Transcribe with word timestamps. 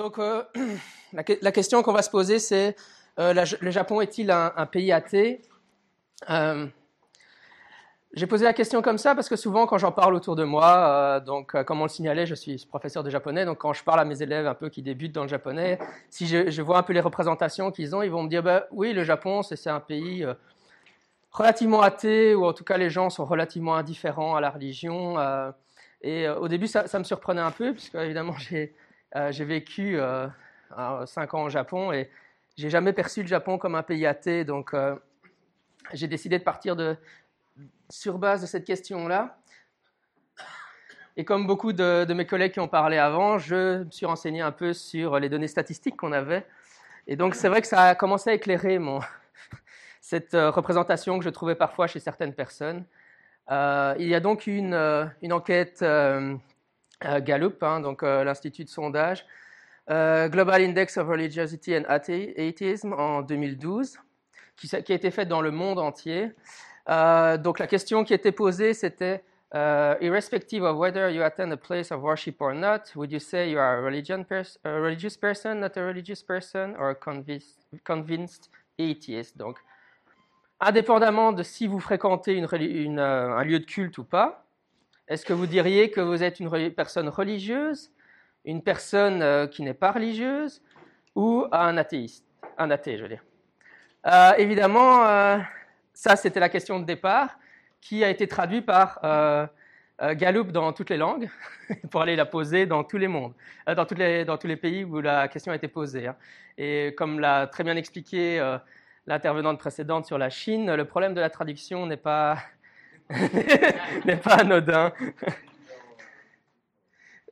Donc, 0.00 0.18
euh, 0.18 0.42
la, 1.12 1.52
question 1.52 1.82
qu'on 1.82 1.92
va 1.92 2.00
se 2.00 2.08
poser, 2.08 2.38
c'est 2.38 2.74
euh, 3.18 3.34
le 3.60 3.70
Japon 3.70 4.00
est-il 4.00 4.30
un, 4.30 4.64
pays 4.64 4.92
athée? 4.92 5.42
Euh, 6.30 6.66
J'ai 8.14 8.26
posé 8.26 8.46
la 8.46 8.54
question 8.54 8.80
comme 8.80 8.96
ça 8.96 9.14
parce 9.14 9.28
que 9.28 9.36
souvent, 9.36 9.66
quand 9.66 9.76
j'en 9.76 9.92
parle 9.92 10.14
autour 10.14 10.36
de 10.36 10.44
moi, 10.44 11.20
donc 11.20 11.62
comme 11.64 11.80
on 11.80 11.84
le 11.84 11.90
signalait, 11.90 12.24
je 12.24 12.34
suis 12.34 12.64
professeur 12.66 13.04
de 13.04 13.10
japonais, 13.10 13.44
donc 13.44 13.58
quand 13.58 13.74
je 13.74 13.84
parle 13.84 14.00
à 14.00 14.06
mes 14.06 14.22
élèves 14.22 14.46
un 14.46 14.54
peu 14.54 14.70
qui 14.70 14.80
débutent 14.80 15.12
dans 15.12 15.24
le 15.24 15.28
japonais, 15.28 15.78
si 16.08 16.26
je, 16.26 16.62
vois 16.62 16.78
un 16.78 16.82
peu 16.82 16.94
les 16.94 17.00
représentations 17.00 17.70
qu'ils 17.70 17.94
ont, 17.94 18.00
ils 18.00 18.10
vont 18.10 18.22
me 18.22 18.30
dire 18.30 18.42
bah, 18.42 18.68
oui, 18.70 18.94
le 18.94 19.04
Japon, 19.04 19.42
c'est 19.42 19.68
un 19.68 19.80
pays 19.80 20.26
relativement 21.30 21.82
athée, 21.82 22.34
ou 22.34 22.46
en 22.46 22.54
tout 22.54 22.64
cas 22.64 22.78
les 22.78 22.88
gens 22.88 23.10
sont 23.10 23.26
relativement 23.26 23.76
indifférents 23.76 24.34
à 24.34 24.40
la 24.40 24.48
religion. 24.48 25.16
et 26.00 26.26
au 26.26 26.48
début, 26.48 26.68
ça, 26.68 26.88
ça, 26.88 26.98
me 26.98 27.04
surprenait 27.04 27.42
un 27.42 27.50
peu, 27.50 27.74
puisque 27.74 27.96
évidemment, 27.96 28.34
j'ai 28.38 28.74
euh, 29.16 29.32
j'ai 29.32 29.44
vécu 29.44 29.98
euh, 29.98 30.28
cinq 31.06 31.34
ans 31.34 31.44
au 31.44 31.48
Japon 31.48 31.92
et 31.92 32.10
j'ai 32.56 32.70
jamais 32.70 32.92
perçu 32.92 33.22
le 33.22 33.28
Japon 33.28 33.58
comme 33.58 33.74
un 33.74 33.82
pays 33.82 34.06
athée. 34.06 34.44
Donc, 34.44 34.74
euh, 34.74 34.94
j'ai 35.92 36.06
décidé 36.06 36.38
de 36.38 36.44
partir 36.44 36.76
sur 37.88 38.18
base 38.18 38.42
de 38.42 38.46
cette 38.46 38.64
question-là. 38.64 39.36
Et 41.16 41.24
comme 41.24 41.46
beaucoup 41.46 41.72
de, 41.72 42.12
mes 42.14 42.26
collègues 42.26 42.52
qui 42.52 42.60
ont 42.60 42.68
parlé 42.68 42.96
avant, 42.96 43.38
je 43.38 43.82
me 43.82 43.90
suis 43.90 44.06
renseigné 44.06 44.40
un 44.40 44.52
peu 44.52 44.72
sur 44.72 45.18
les 45.18 45.28
données 45.28 45.48
statistiques 45.48 45.96
qu'on 45.96 46.12
avait. 46.12 46.46
Et 47.06 47.16
donc, 47.16 47.34
c'est 47.34 47.48
vrai 47.48 47.60
que 47.60 47.66
ça 47.66 47.82
a 47.82 47.94
commencé 47.94 48.30
à 48.30 48.34
éclairer 48.34 48.78
cette 50.00 50.34
représentation 50.34 51.18
que 51.18 51.24
je 51.24 51.30
trouvais 51.30 51.56
parfois 51.56 51.88
chez 51.88 51.98
certaines 51.98 52.32
personnes. 52.32 52.84
il 53.50 54.06
y 54.06 54.14
a 54.14 54.20
donc 54.20 54.46
une, 54.46 54.74
enquête 55.30 55.82
euh, 55.82 56.36
Gallup, 57.02 57.62
hein, 57.62 57.80
donc 57.80 58.02
euh, 58.02 58.24
l'institut 58.24 58.64
de 58.64 58.68
sondage, 58.68 59.24
euh, 59.88 60.28
Global 60.28 60.62
Index 60.62 60.96
of 60.98 61.08
Religiosity 61.08 61.76
and 61.76 61.84
Atheism 61.88 62.92
en 62.92 63.22
2012, 63.22 63.98
qui, 64.56 64.68
qui, 64.68 64.92
a 64.92 64.94
été 64.94 65.10
faite 65.10 65.28
dans 65.28 65.40
le 65.40 65.50
monde 65.50 65.78
entier. 65.78 66.32
donc 66.86 67.58
la 67.58 67.66
question 67.66 68.04
qui 68.04 68.12
était 68.12 68.32
posée, 68.32 68.74
c'était 68.74 69.24
irrespective 70.00 70.62
of 70.62 70.76
whether 70.76 71.10
you 71.10 71.22
attend 71.22 71.50
a 71.52 71.56
place 71.56 71.90
of 71.90 72.02
worship 72.02 72.40
or 72.40 72.54
not, 72.54 72.94
would 72.94 73.10
you 73.10 73.18
say 73.18 73.50
you 73.50 73.58
are 73.58 73.78
a, 73.78 73.82
religious 73.82 75.16
person, 75.16 75.60
not 75.60 75.76
a 75.76 75.82
religious 75.82 76.22
person, 76.22 76.74
or 76.78 76.90
a 76.90 76.94
convinced, 76.94 77.66
convinced 77.84 78.50
atheist? 78.78 79.38
Donc, 79.38 79.58
indépendamment 80.60 81.32
de 81.32 81.42
si 81.42 81.66
vous 81.66 81.80
fréquentez 81.80 82.34
une, 82.34 82.46
une, 82.52 83.00
un 83.00 83.42
lieu 83.42 83.58
de 83.58 83.64
culte 83.64 83.96
ou 83.96 84.04
pas, 84.04 84.44
est-ce 85.10 85.26
que 85.26 85.32
vous 85.32 85.48
diriez 85.48 85.90
que 85.90 86.00
vous 86.00 86.22
êtes 86.22 86.38
une 86.38 86.70
personne 86.70 87.08
religieuse, 87.08 87.90
une 88.44 88.62
personne 88.62 89.22
euh, 89.22 89.48
qui 89.48 89.62
n'est 89.62 89.74
pas 89.74 89.90
religieuse, 89.90 90.62
ou 91.16 91.46
un 91.50 91.76
athéiste? 91.76 92.24
Un 92.56 92.70
athée, 92.70 92.96
je 92.96 93.04
veux. 93.04 93.18
Euh, 94.06 94.32
évidemment, 94.38 95.04
euh, 95.04 95.38
ça, 95.92 96.14
c'était 96.14 96.38
la 96.38 96.48
question 96.48 96.78
de 96.78 96.84
départ, 96.84 97.40
qui 97.80 98.04
a 98.04 98.08
été 98.08 98.28
traduite 98.28 98.64
par 98.66 99.00
Gallup 100.00 100.52
dans 100.52 100.72
toutes 100.72 100.90
les 100.90 100.96
langues, 100.96 101.28
pour 101.90 102.02
aller 102.02 102.14
la 102.14 102.24
poser 102.24 102.66
dans 102.66 102.84
tous 102.84 102.98
les 102.98 103.08
mondes, 103.08 103.34
dans, 103.66 103.84
tous 103.84 103.96
les 104.46 104.56
pays 104.56 104.84
où 104.84 105.00
la 105.00 105.26
question 105.26 105.50
a 105.50 105.56
été 105.56 105.66
posée. 105.66 106.06
Hein. 106.06 106.16
Et 106.56 106.94
comme 106.96 107.18
l'a 107.18 107.48
très 107.48 107.64
bien 107.64 107.76
expliqué 107.76 108.38
l'intervenante 109.06 109.58
précédente 109.58 110.06
sur 110.06 110.18
la 110.18 110.30
Chine, 110.30 110.72
le 110.72 110.84
problème 110.84 111.14
de 111.14 111.20
la 111.20 111.30
traduction 111.30 111.86
n'est 111.86 111.96
pas 111.96 112.36
n'est 114.04 114.16
pas 114.16 114.36
anodin. 114.36 114.92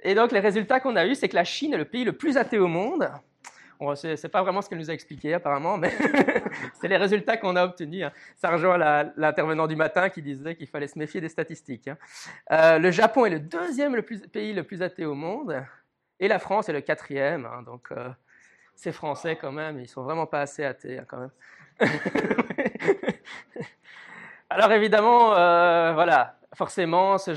Et 0.02 0.14
donc, 0.14 0.32
les 0.32 0.40
résultats 0.40 0.80
qu'on 0.80 0.96
a 0.96 1.06
eus, 1.06 1.14
c'est 1.14 1.28
que 1.28 1.34
la 1.34 1.44
Chine 1.44 1.74
est 1.74 1.78
le 1.78 1.84
pays 1.84 2.04
le 2.04 2.12
plus 2.12 2.36
athée 2.36 2.58
au 2.58 2.68
monde. 2.68 3.10
Bon, 3.80 3.94
ce 3.94 4.08
n'est 4.08 4.30
pas 4.30 4.42
vraiment 4.42 4.60
ce 4.60 4.68
qu'elle 4.68 4.78
nous 4.78 4.90
a 4.90 4.92
expliqué, 4.92 5.34
apparemment, 5.34 5.78
mais 5.78 5.92
c'est 6.80 6.88
les 6.88 6.96
résultats 6.96 7.36
qu'on 7.36 7.54
a 7.54 7.64
obtenus. 7.64 8.04
Hein. 8.04 8.12
Ça 8.36 8.50
rejoint 8.50 8.76
l'intervenant 9.16 9.68
du 9.68 9.76
matin 9.76 10.08
qui 10.08 10.20
disait 10.20 10.56
qu'il 10.56 10.66
fallait 10.66 10.88
se 10.88 10.98
méfier 10.98 11.20
des 11.20 11.28
statistiques. 11.28 11.86
Hein. 11.86 11.96
Euh, 12.50 12.78
le 12.78 12.90
Japon 12.90 13.26
est 13.26 13.30
le 13.30 13.38
deuxième 13.38 14.00
pays 14.32 14.52
le 14.52 14.64
plus 14.64 14.82
athée 14.82 15.04
au 15.04 15.14
monde, 15.14 15.62
et 16.18 16.26
la 16.26 16.40
France 16.40 16.68
est 16.68 16.72
le 16.72 16.80
quatrième. 16.80 17.46
Hein. 17.46 17.62
donc, 17.62 17.88
euh, 17.92 18.08
ces 18.74 18.90
Français, 18.90 19.36
quand 19.40 19.52
même, 19.52 19.78
ils 19.78 19.88
sont 19.88 20.02
vraiment 20.02 20.26
pas 20.26 20.40
assez 20.40 20.64
athées, 20.64 21.00
quand 21.06 21.18
même. 21.18 21.30
Alors 24.50 24.72
évidemment, 24.72 25.34
euh, 25.36 25.92
voilà, 25.92 26.38
forcément, 26.54 27.18
ces, 27.18 27.34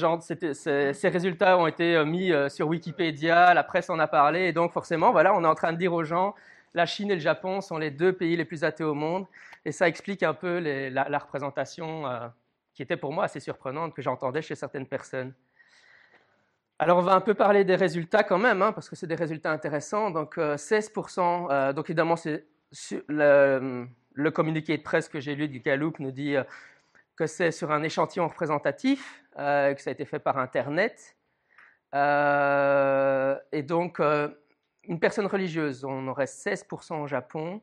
résultats 1.03 1.57
ont 1.57 1.67
été 1.67 1.97
euh, 1.97 2.05
mis 2.05 2.31
euh, 2.31 2.47
sur 2.47 2.69
Wikipédia, 2.69 3.53
la 3.53 3.63
presse 3.63 3.89
en 3.89 3.99
a 3.99 4.07
parlé, 4.07 4.47
et 4.47 4.53
donc 4.53 4.71
forcément, 4.71 5.11
voilà, 5.11 5.33
on 5.33 5.43
est 5.43 5.47
en 5.47 5.55
train 5.55 5.73
de 5.73 5.77
dire 5.77 5.91
aux 5.91 6.05
gens, 6.05 6.35
la 6.73 6.85
Chine 6.85 7.11
et 7.11 7.15
le 7.15 7.19
Japon 7.19 7.59
sont 7.59 7.77
les 7.77 7.91
deux 7.91 8.13
pays 8.13 8.37
les 8.37 8.45
plus 8.45 8.63
athées 8.63 8.85
au 8.85 8.93
monde, 8.93 9.25
et 9.65 9.73
ça 9.73 9.89
explique 9.89 10.23
un 10.23 10.33
peu 10.33 10.59
la, 10.59 11.17
représentation 11.17 12.03
qui 12.73 12.81
était 12.81 12.95
pour 12.95 13.11
moi 13.11 13.25
assez 13.25 13.41
surprenante 13.41 13.93
que 13.93 14.01
j'entendais 14.01 14.41
chez 14.41 14.55
certaines 14.55 14.87
personnes. 14.87 15.33
Alors 16.79 16.97
on 16.97 17.01
va 17.01 17.13
un 17.13 17.21
peu 17.21 17.33
parler 17.33 17.65
des 17.65 17.75
résultats 17.75 18.23
quand 18.23 18.37
même, 18.37 18.61
hein, 18.61 18.71
parce 18.71 18.89
que 18.89 18.95
c'est 18.95 19.05
des 19.05 19.15
résultats 19.15 19.51
intéressants. 19.51 20.11
Donc 20.11 20.37
16%, 20.37 21.73
donc 21.73 21.89
évidemment 21.89 22.15
c'est 22.15 22.45
le, 23.09 23.85
le, 24.13 24.31
communiqué 24.31 24.77
de 24.77 24.81
presse 24.81 25.09
que 25.09 25.19
j'ai 25.19 25.35
lu 25.35 25.49
du 25.49 25.59
Gallup 25.59 25.99
nous 25.99 26.11
dit 26.11 26.37
que 27.21 27.27
c'est 27.27 27.51
sur 27.51 27.69
un 27.71 27.83
échantillon 27.83 28.27
représentatif, 28.27 29.23
euh, 29.37 29.75
que 29.75 29.81
ça 29.81 29.91
a 29.91 29.93
été 29.93 30.05
fait 30.05 30.17
par 30.17 30.39
Internet. 30.39 31.15
Euh, 31.93 33.37
et 33.51 33.61
donc, 33.61 33.99
euh, 33.99 34.27
une 34.85 34.99
personne 34.99 35.27
religieuse, 35.27 35.85
on 35.85 36.07
aurait 36.07 36.25
16% 36.25 36.99
au 36.99 37.05
Japon. 37.05 37.61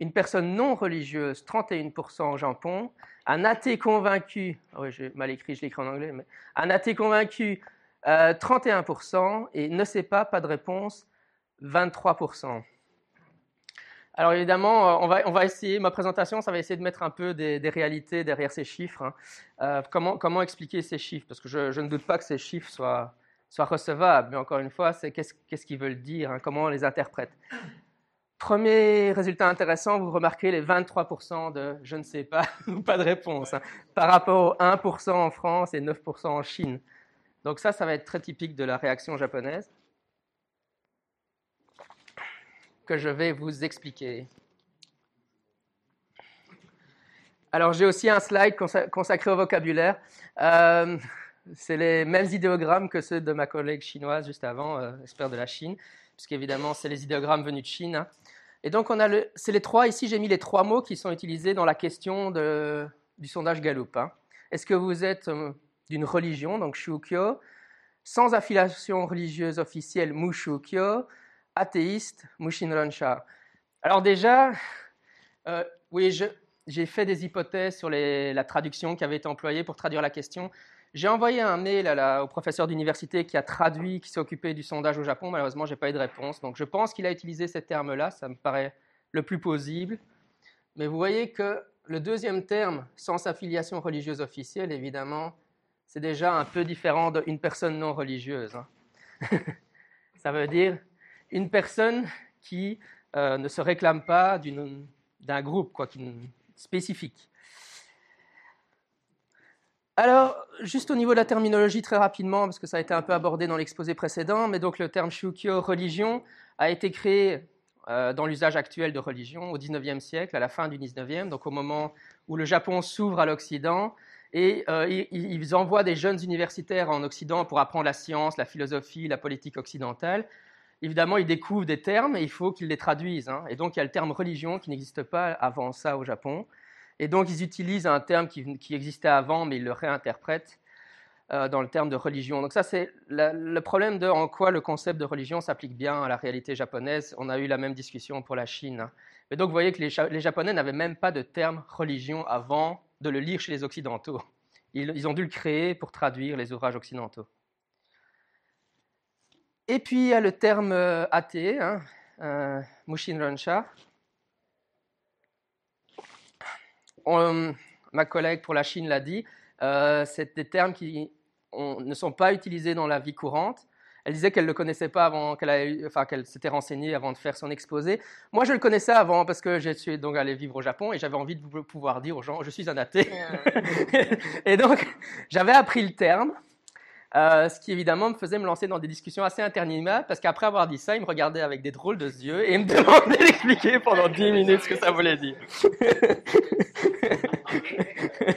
Une 0.00 0.10
personne 0.10 0.54
non 0.54 0.74
religieuse, 0.74 1.44
31% 1.44 2.32
au 2.32 2.38
Japon. 2.38 2.90
Un 3.26 3.44
athée 3.44 3.76
convaincu, 3.76 4.58
ah 4.72 4.80
oui, 4.80 4.90
j'ai 4.90 5.12
mal 5.14 5.28
écrit, 5.28 5.54
je 5.54 5.60
l'écris 5.60 5.82
en 5.82 5.88
anglais, 5.88 6.12
mais 6.12 6.24
un 6.56 6.70
athée 6.70 6.94
convaincu, 6.94 7.60
31%. 8.06 9.48
Et 9.52 9.68
ne 9.68 9.84
sait 9.84 10.02
pas, 10.02 10.24
pas 10.24 10.40
de 10.40 10.46
réponse, 10.46 11.06
23%. 11.62 12.62
Alors 14.18 14.32
évidemment, 14.32 14.88
euh, 14.88 14.98
on 15.00 15.06
va, 15.06 15.22
on 15.26 15.30
va, 15.30 15.44
essayer, 15.44 15.78
ma 15.78 15.92
présentation, 15.92 16.40
ça 16.40 16.50
va 16.50 16.58
essayer 16.58 16.76
de 16.76 16.82
mettre 16.82 17.04
un 17.04 17.10
peu 17.10 17.34
des, 17.34 17.68
réalités 17.68 18.24
derrière 18.24 18.50
ces 18.50 18.64
chiffres. 18.64 19.02
Hein. 19.02 19.14
Euh, 19.62 19.80
comment, 19.92 20.18
comment, 20.18 20.42
expliquer 20.42 20.82
ces 20.82 20.98
chiffres? 20.98 21.24
Parce 21.28 21.38
que 21.38 21.48
je, 21.48 21.80
ne 21.80 21.86
doute 21.86 22.04
pas 22.04 22.18
que 22.18 22.24
ces 22.24 22.36
chiffres 22.36 22.68
soient, 22.68 23.14
soient 23.48 23.64
recevables, 23.64 24.30
mais 24.32 24.36
encore 24.36 24.58
une 24.58 24.70
fois, 24.70 24.92
c'est 24.92 25.12
qu'est-ce 25.12 25.64
qu'ils 25.64 25.78
veulent 25.78 26.02
dire, 26.02 26.32
hein, 26.32 26.40
comment 26.40 26.64
on 26.64 26.68
les 26.68 26.82
interprète? 26.82 27.30
Premier 28.40 29.12
résultat 29.12 29.48
intéressant, 29.48 30.00
vous 30.00 30.10
remarquez 30.10 30.50
les 30.50 30.62
23% 30.62 31.52
de 31.52 31.76
je 31.84 31.94
ne 31.94 32.02
sais 32.02 32.24
pas 32.24 32.42
ou 32.66 32.82
pas 32.82 32.98
de 32.98 33.04
réponse, 33.04 33.54
hein, 33.54 33.60
par 33.94 34.10
rapport 34.10 34.56
aux 34.56 34.64
1% 34.64 35.12
en 35.12 35.30
France 35.30 35.74
et 35.74 35.80
9% 35.80 36.26
en 36.26 36.42
Chine. 36.42 36.80
Donc 37.44 37.60
ça, 37.60 37.70
ça 37.70 37.86
va 37.86 37.94
être 37.94 38.04
très 38.04 38.18
typique 38.18 38.56
de 38.56 38.64
la 38.64 38.78
réaction 38.78 39.16
japonaise 39.16 39.70
que 42.88 42.96
je 42.96 43.10
vais 43.10 43.32
vous 43.32 43.64
expliquer. 43.64 44.26
Alors 47.52 47.74
j'ai 47.74 47.84
aussi 47.84 48.08
un 48.08 48.18
slide 48.18 48.56
consacré 48.90 49.30
au 49.30 49.36
vocabulaire. 49.36 50.00
Euh, 50.40 50.96
c'est 51.54 51.76
les 51.76 52.06
mêmes 52.06 52.28
idéogrammes 52.32 52.88
que 52.88 53.02
ceux 53.02 53.20
de 53.20 53.32
ma 53.34 53.46
collègue 53.46 53.82
chinoise 53.82 54.26
juste 54.26 54.42
avant, 54.42 54.78
euh, 54.78 54.92
expert 55.02 55.28
de 55.28 55.36
la 55.36 55.46
Chine, 55.46 55.76
puisqu'évidemment 56.16 56.72
c'est 56.72 56.88
les 56.88 57.04
idéogrammes 57.04 57.44
venus 57.44 57.62
de 57.62 57.68
Chine. 57.68 57.96
Hein. 57.96 58.06
Et 58.62 58.70
donc 58.70 58.88
c'est 59.34 59.52
les 59.52 59.60
trois, 59.60 59.86
ici 59.86 60.08
j'ai 60.08 60.18
mis 60.18 60.28
les 60.28 60.38
trois 60.38 60.64
mots 60.64 60.80
qui 60.80 60.96
sont 60.96 61.12
utilisés 61.12 61.52
dans 61.52 61.66
la 61.66 61.74
question 61.74 62.30
du 62.30 63.28
sondage 63.28 63.60
Gallup. 63.60 63.98
Hein. 63.98 64.10
Est-ce 64.50 64.64
que 64.64 64.74
vous 64.74 65.04
êtes 65.04 65.28
euh, 65.28 65.52
d'une 65.90 66.06
religion, 66.06 66.58
donc 66.58 66.74
Shukyo, 66.74 67.38
sans 68.02 68.32
affiliation 68.32 69.06
religieuse 69.06 69.58
officielle, 69.58 70.14
Mushukyo, 70.14 71.06
athéiste, 71.58 72.24
Mushin 72.38 72.72
Ransha. 72.72 73.24
Alors 73.82 74.02
déjà, 74.02 74.52
euh, 75.46 75.64
oui, 75.90 76.16
j'ai 76.66 76.86
fait 76.86 77.06
des 77.06 77.24
hypothèses 77.24 77.78
sur 77.78 77.90
la 77.90 78.44
traduction 78.44 78.96
qui 78.96 79.04
avait 79.04 79.16
été 79.16 79.28
employée 79.28 79.64
pour 79.64 79.76
traduire 79.76 80.02
la 80.02 80.10
question. 80.10 80.50
J'ai 80.94 81.08
envoyé 81.08 81.40
un 81.40 81.56
mail 81.56 81.88
au 82.22 82.26
professeur 82.26 82.66
d'université 82.66 83.26
qui 83.26 83.36
a 83.36 83.42
traduit, 83.42 84.00
qui 84.00 84.08
s'est 84.08 84.20
occupé 84.20 84.54
du 84.54 84.62
sondage 84.62 84.98
au 84.98 85.02
Japon. 85.02 85.30
Malheureusement, 85.30 85.66
je 85.66 85.72
n'ai 85.72 85.76
pas 85.76 85.90
eu 85.90 85.92
de 85.92 85.98
réponse. 85.98 86.40
Donc 86.40 86.56
je 86.56 86.64
pense 86.64 86.94
qu'il 86.94 87.06
a 87.06 87.10
utilisé 87.10 87.46
ces 87.46 87.62
termes-là. 87.62 88.10
Ça 88.10 88.28
me 88.28 88.34
paraît 88.34 88.74
le 89.12 89.22
plus 89.22 89.38
plausible. 89.38 89.98
Mais 90.76 90.86
vous 90.86 90.96
voyez 90.96 91.30
que 91.30 91.62
le 91.84 92.00
deuxième 92.00 92.44
terme, 92.44 92.86
sans 92.96 93.26
affiliation 93.26 93.80
religieuse 93.80 94.20
officielle, 94.20 94.72
évidemment, 94.72 95.34
c'est 95.86 96.00
déjà 96.00 96.34
un 96.34 96.44
peu 96.44 96.64
différent 96.64 97.10
d'une 97.10 97.38
personne 97.38 97.78
non 97.78 97.94
religieuse. 97.94 98.54
Hein. 98.56 98.66
Ça 100.16 100.32
veut 100.32 100.46
dire 100.46 100.78
une 101.30 101.50
personne 101.50 102.06
qui 102.40 102.78
euh, 103.16 103.38
ne 103.38 103.48
se 103.48 103.60
réclame 103.60 104.04
pas 104.04 104.40
d'un 105.20 105.42
groupe 105.42 105.72
spécifique. 106.56 107.28
Alors, 109.96 110.36
juste 110.60 110.92
au 110.92 110.94
niveau 110.94 111.10
de 111.10 111.16
la 111.16 111.24
terminologie, 111.24 111.82
très 111.82 111.96
rapidement, 111.96 112.44
parce 112.44 112.60
que 112.60 112.68
ça 112.68 112.76
a 112.76 112.80
été 112.80 112.94
un 112.94 113.02
peu 113.02 113.12
abordé 113.12 113.48
dans 113.48 113.56
l'exposé 113.56 113.94
précédent, 113.94 114.46
mais 114.46 114.60
donc 114.60 114.78
le 114.78 114.88
terme 114.88 115.10
shukyo, 115.10 115.60
religion, 115.60 116.22
a 116.58 116.70
été 116.70 116.92
créé 116.92 117.48
euh, 117.88 118.12
dans 118.12 118.26
l'usage 118.26 118.54
actuel 118.54 118.92
de 118.92 118.98
religion 119.00 119.50
au 119.50 119.58
XIXe 119.58 119.98
siècle, 119.98 120.36
à 120.36 120.38
la 120.38 120.48
fin 120.48 120.68
du 120.68 120.78
XIXe, 120.78 121.28
donc 121.28 121.46
au 121.46 121.50
moment 121.50 121.94
où 122.28 122.36
le 122.36 122.44
Japon 122.44 122.80
s'ouvre 122.80 123.18
à 123.18 123.26
l'Occident, 123.26 123.96
et 124.32 124.64
euh, 124.68 124.86
ils 125.10 125.54
envoient 125.56 125.82
des 125.82 125.96
jeunes 125.96 126.22
universitaires 126.22 126.90
en 126.90 127.02
Occident 127.02 127.44
pour 127.44 127.58
apprendre 127.58 127.86
la 127.86 127.92
science, 127.92 128.36
la 128.36 128.44
philosophie, 128.44 129.08
la 129.08 129.16
politique 129.16 129.56
occidentale. 129.56 130.26
Évidemment, 130.82 131.16
ils 131.16 131.26
découvrent 131.26 131.64
des 131.66 131.82
termes 131.82 132.16
et 132.16 132.22
il 132.22 132.30
faut 132.30 132.52
qu'ils 132.52 132.68
les 132.68 132.76
traduisent. 132.76 133.28
Hein. 133.28 133.44
Et 133.48 133.56
donc, 133.56 133.76
il 133.76 133.78
y 133.78 133.80
a 133.80 133.84
le 133.84 133.90
terme 133.90 134.12
religion 134.12 134.58
qui 134.58 134.70
n'existe 134.70 135.02
pas 135.02 135.32
avant 135.32 135.72
ça 135.72 135.96
au 135.98 136.04
Japon. 136.04 136.46
Et 137.00 137.08
donc, 137.08 137.28
ils 137.30 137.42
utilisent 137.42 137.86
un 137.86 138.00
terme 138.00 138.28
qui, 138.28 138.74
existait 138.74 139.08
avant, 139.08 139.44
mais 139.44 139.56
ils 139.56 139.64
le 139.64 139.72
réinterprètent 139.72 140.58
euh, 141.32 141.48
dans 141.48 141.62
le 141.62 141.68
terme 141.68 141.88
de 141.88 141.96
religion. 141.96 142.42
Donc, 142.42 142.52
ça, 142.52 142.62
c'est 142.62 142.92
le 143.08 143.58
problème 143.60 143.98
de 143.98 144.08
en 144.08 144.28
quoi 144.28 144.50
le 144.50 144.60
concept 144.60 144.98
de 144.98 145.04
religion 145.04 145.40
s'applique 145.40 145.76
bien 145.76 146.02
à 146.02 146.08
la 146.08 146.16
réalité 146.16 146.54
japonaise. 146.54 147.14
On 147.18 147.28
a 147.28 147.38
eu 147.38 147.46
la 147.46 147.58
même 147.58 147.74
discussion 147.74 148.22
pour 148.22 148.36
la 148.36 148.46
Chine. 148.46 148.80
Hein. 148.80 148.90
Mais 149.30 149.36
donc, 149.36 149.48
vous 149.48 149.52
voyez 149.52 149.72
que 149.72 149.80
les, 149.80 150.20
Japonais 150.20 150.52
n'avaient 150.52 150.72
même 150.72 150.96
pas 150.96 151.12
de 151.12 151.22
terme 151.22 151.64
religion 151.68 152.26
avant 152.26 152.82
de 153.00 153.10
le 153.10 153.20
lire 153.20 153.40
chez 153.40 153.52
les 153.52 153.62
Occidentaux. 153.62 154.22
Ils, 154.74 155.08
ont 155.08 155.12
dû 155.12 155.22
le 155.22 155.28
créer 155.28 155.74
pour 155.74 155.92
traduire 155.92 156.36
les 156.36 156.52
ouvrages 156.52 156.76
occidentaux. 156.76 157.26
Et 159.70 159.78
puis, 159.80 159.96
il 159.96 160.06
y 160.08 160.14
a 160.14 160.20
le 160.20 160.32
terme 160.32 160.72
euh, 160.72 161.04
athée, 161.10 161.60
hein, 161.60 161.82
euh, 162.22 162.62
Mushin 162.86 163.18
Ronsha. 163.20 163.66
ma 167.92 168.04
collègue 168.04 168.42
pour 168.42 168.54
la 168.54 168.62
Chine 168.62 168.88
l'a 168.88 169.00
dit, 169.00 169.24
euh, 169.62 170.04
c'est 170.06 170.34
des 170.36 170.46
termes 170.46 170.72
qui 170.72 171.10
ne 171.54 171.94
sont 171.94 172.12
pas 172.12 172.32
utilisés 172.32 172.74
dans 172.74 172.86
la 172.86 172.98
vie 172.98 173.14
courante. 173.14 173.66
Elle 174.04 174.14
disait 174.14 174.30
qu'elle 174.30 174.44
ne 174.44 174.48
le 174.48 174.54
connaissait 174.54 174.88
pas 174.88 175.04
avant, 175.04 175.36
qu'elle, 175.36 175.84
enfin, 175.86 176.06
qu'elle 176.06 176.24
s'était 176.24 176.48
renseignée 176.48 176.94
avant 176.94 177.12
de 177.12 177.18
faire 177.18 177.36
son 177.36 177.50
exposé. 177.50 178.00
Moi, 178.32 178.44
je 178.44 178.52
le 178.52 178.58
connaissais 178.58 178.92
avant 178.92 179.26
parce 179.26 179.42
que 179.42 179.58
je 179.58 179.70
suis 179.70 179.98
donc 179.98 180.16
allé 180.16 180.34
vivre 180.34 180.56
au 180.56 180.62
Japon 180.62 180.94
et 180.94 180.98
j'avais 180.98 181.16
envie 181.16 181.36
de 181.36 181.42
pouvoir 181.60 182.00
dire 182.00 182.16
aux 182.16 182.22
gens, 182.22 182.42
je 182.42 182.50
suis 182.50 182.70
un 182.70 182.76
athée. 182.78 183.10
et 184.46 184.56
donc, 184.56 184.86
j'avais 185.28 185.52
appris 185.52 185.82
le 185.82 185.94
terme. 185.94 186.32
Euh, 187.16 187.48
ce 187.48 187.58
qui 187.58 187.72
évidemment 187.72 188.10
me 188.10 188.14
faisait 188.14 188.38
me 188.38 188.44
lancer 188.44 188.68
dans 188.68 188.78
des 188.78 188.88
discussions 188.88 189.24
assez 189.24 189.40
interminables, 189.40 190.04
parce 190.06 190.20
qu'après 190.20 190.46
avoir 190.46 190.68
dit 190.68 190.76
ça, 190.76 190.94
il 190.94 191.00
me 191.00 191.06
regardait 191.06 191.40
avec 191.40 191.62
des 191.62 191.70
drôles 191.70 191.96
de 191.96 192.06
yeux 192.06 192.50
et 192.50 192.58
me 192.58 192.64
demandait 192.64 193.16
d'expliquer 193.16 193.80
pendant 193.80 194.08
10 194.08 194.32
minutes 194.32 194.62
ce 194.62 194.68
que 194.68 194.76
ça 194.76 194.90
voulait 194.90 195.16
dire. 195.16 195.36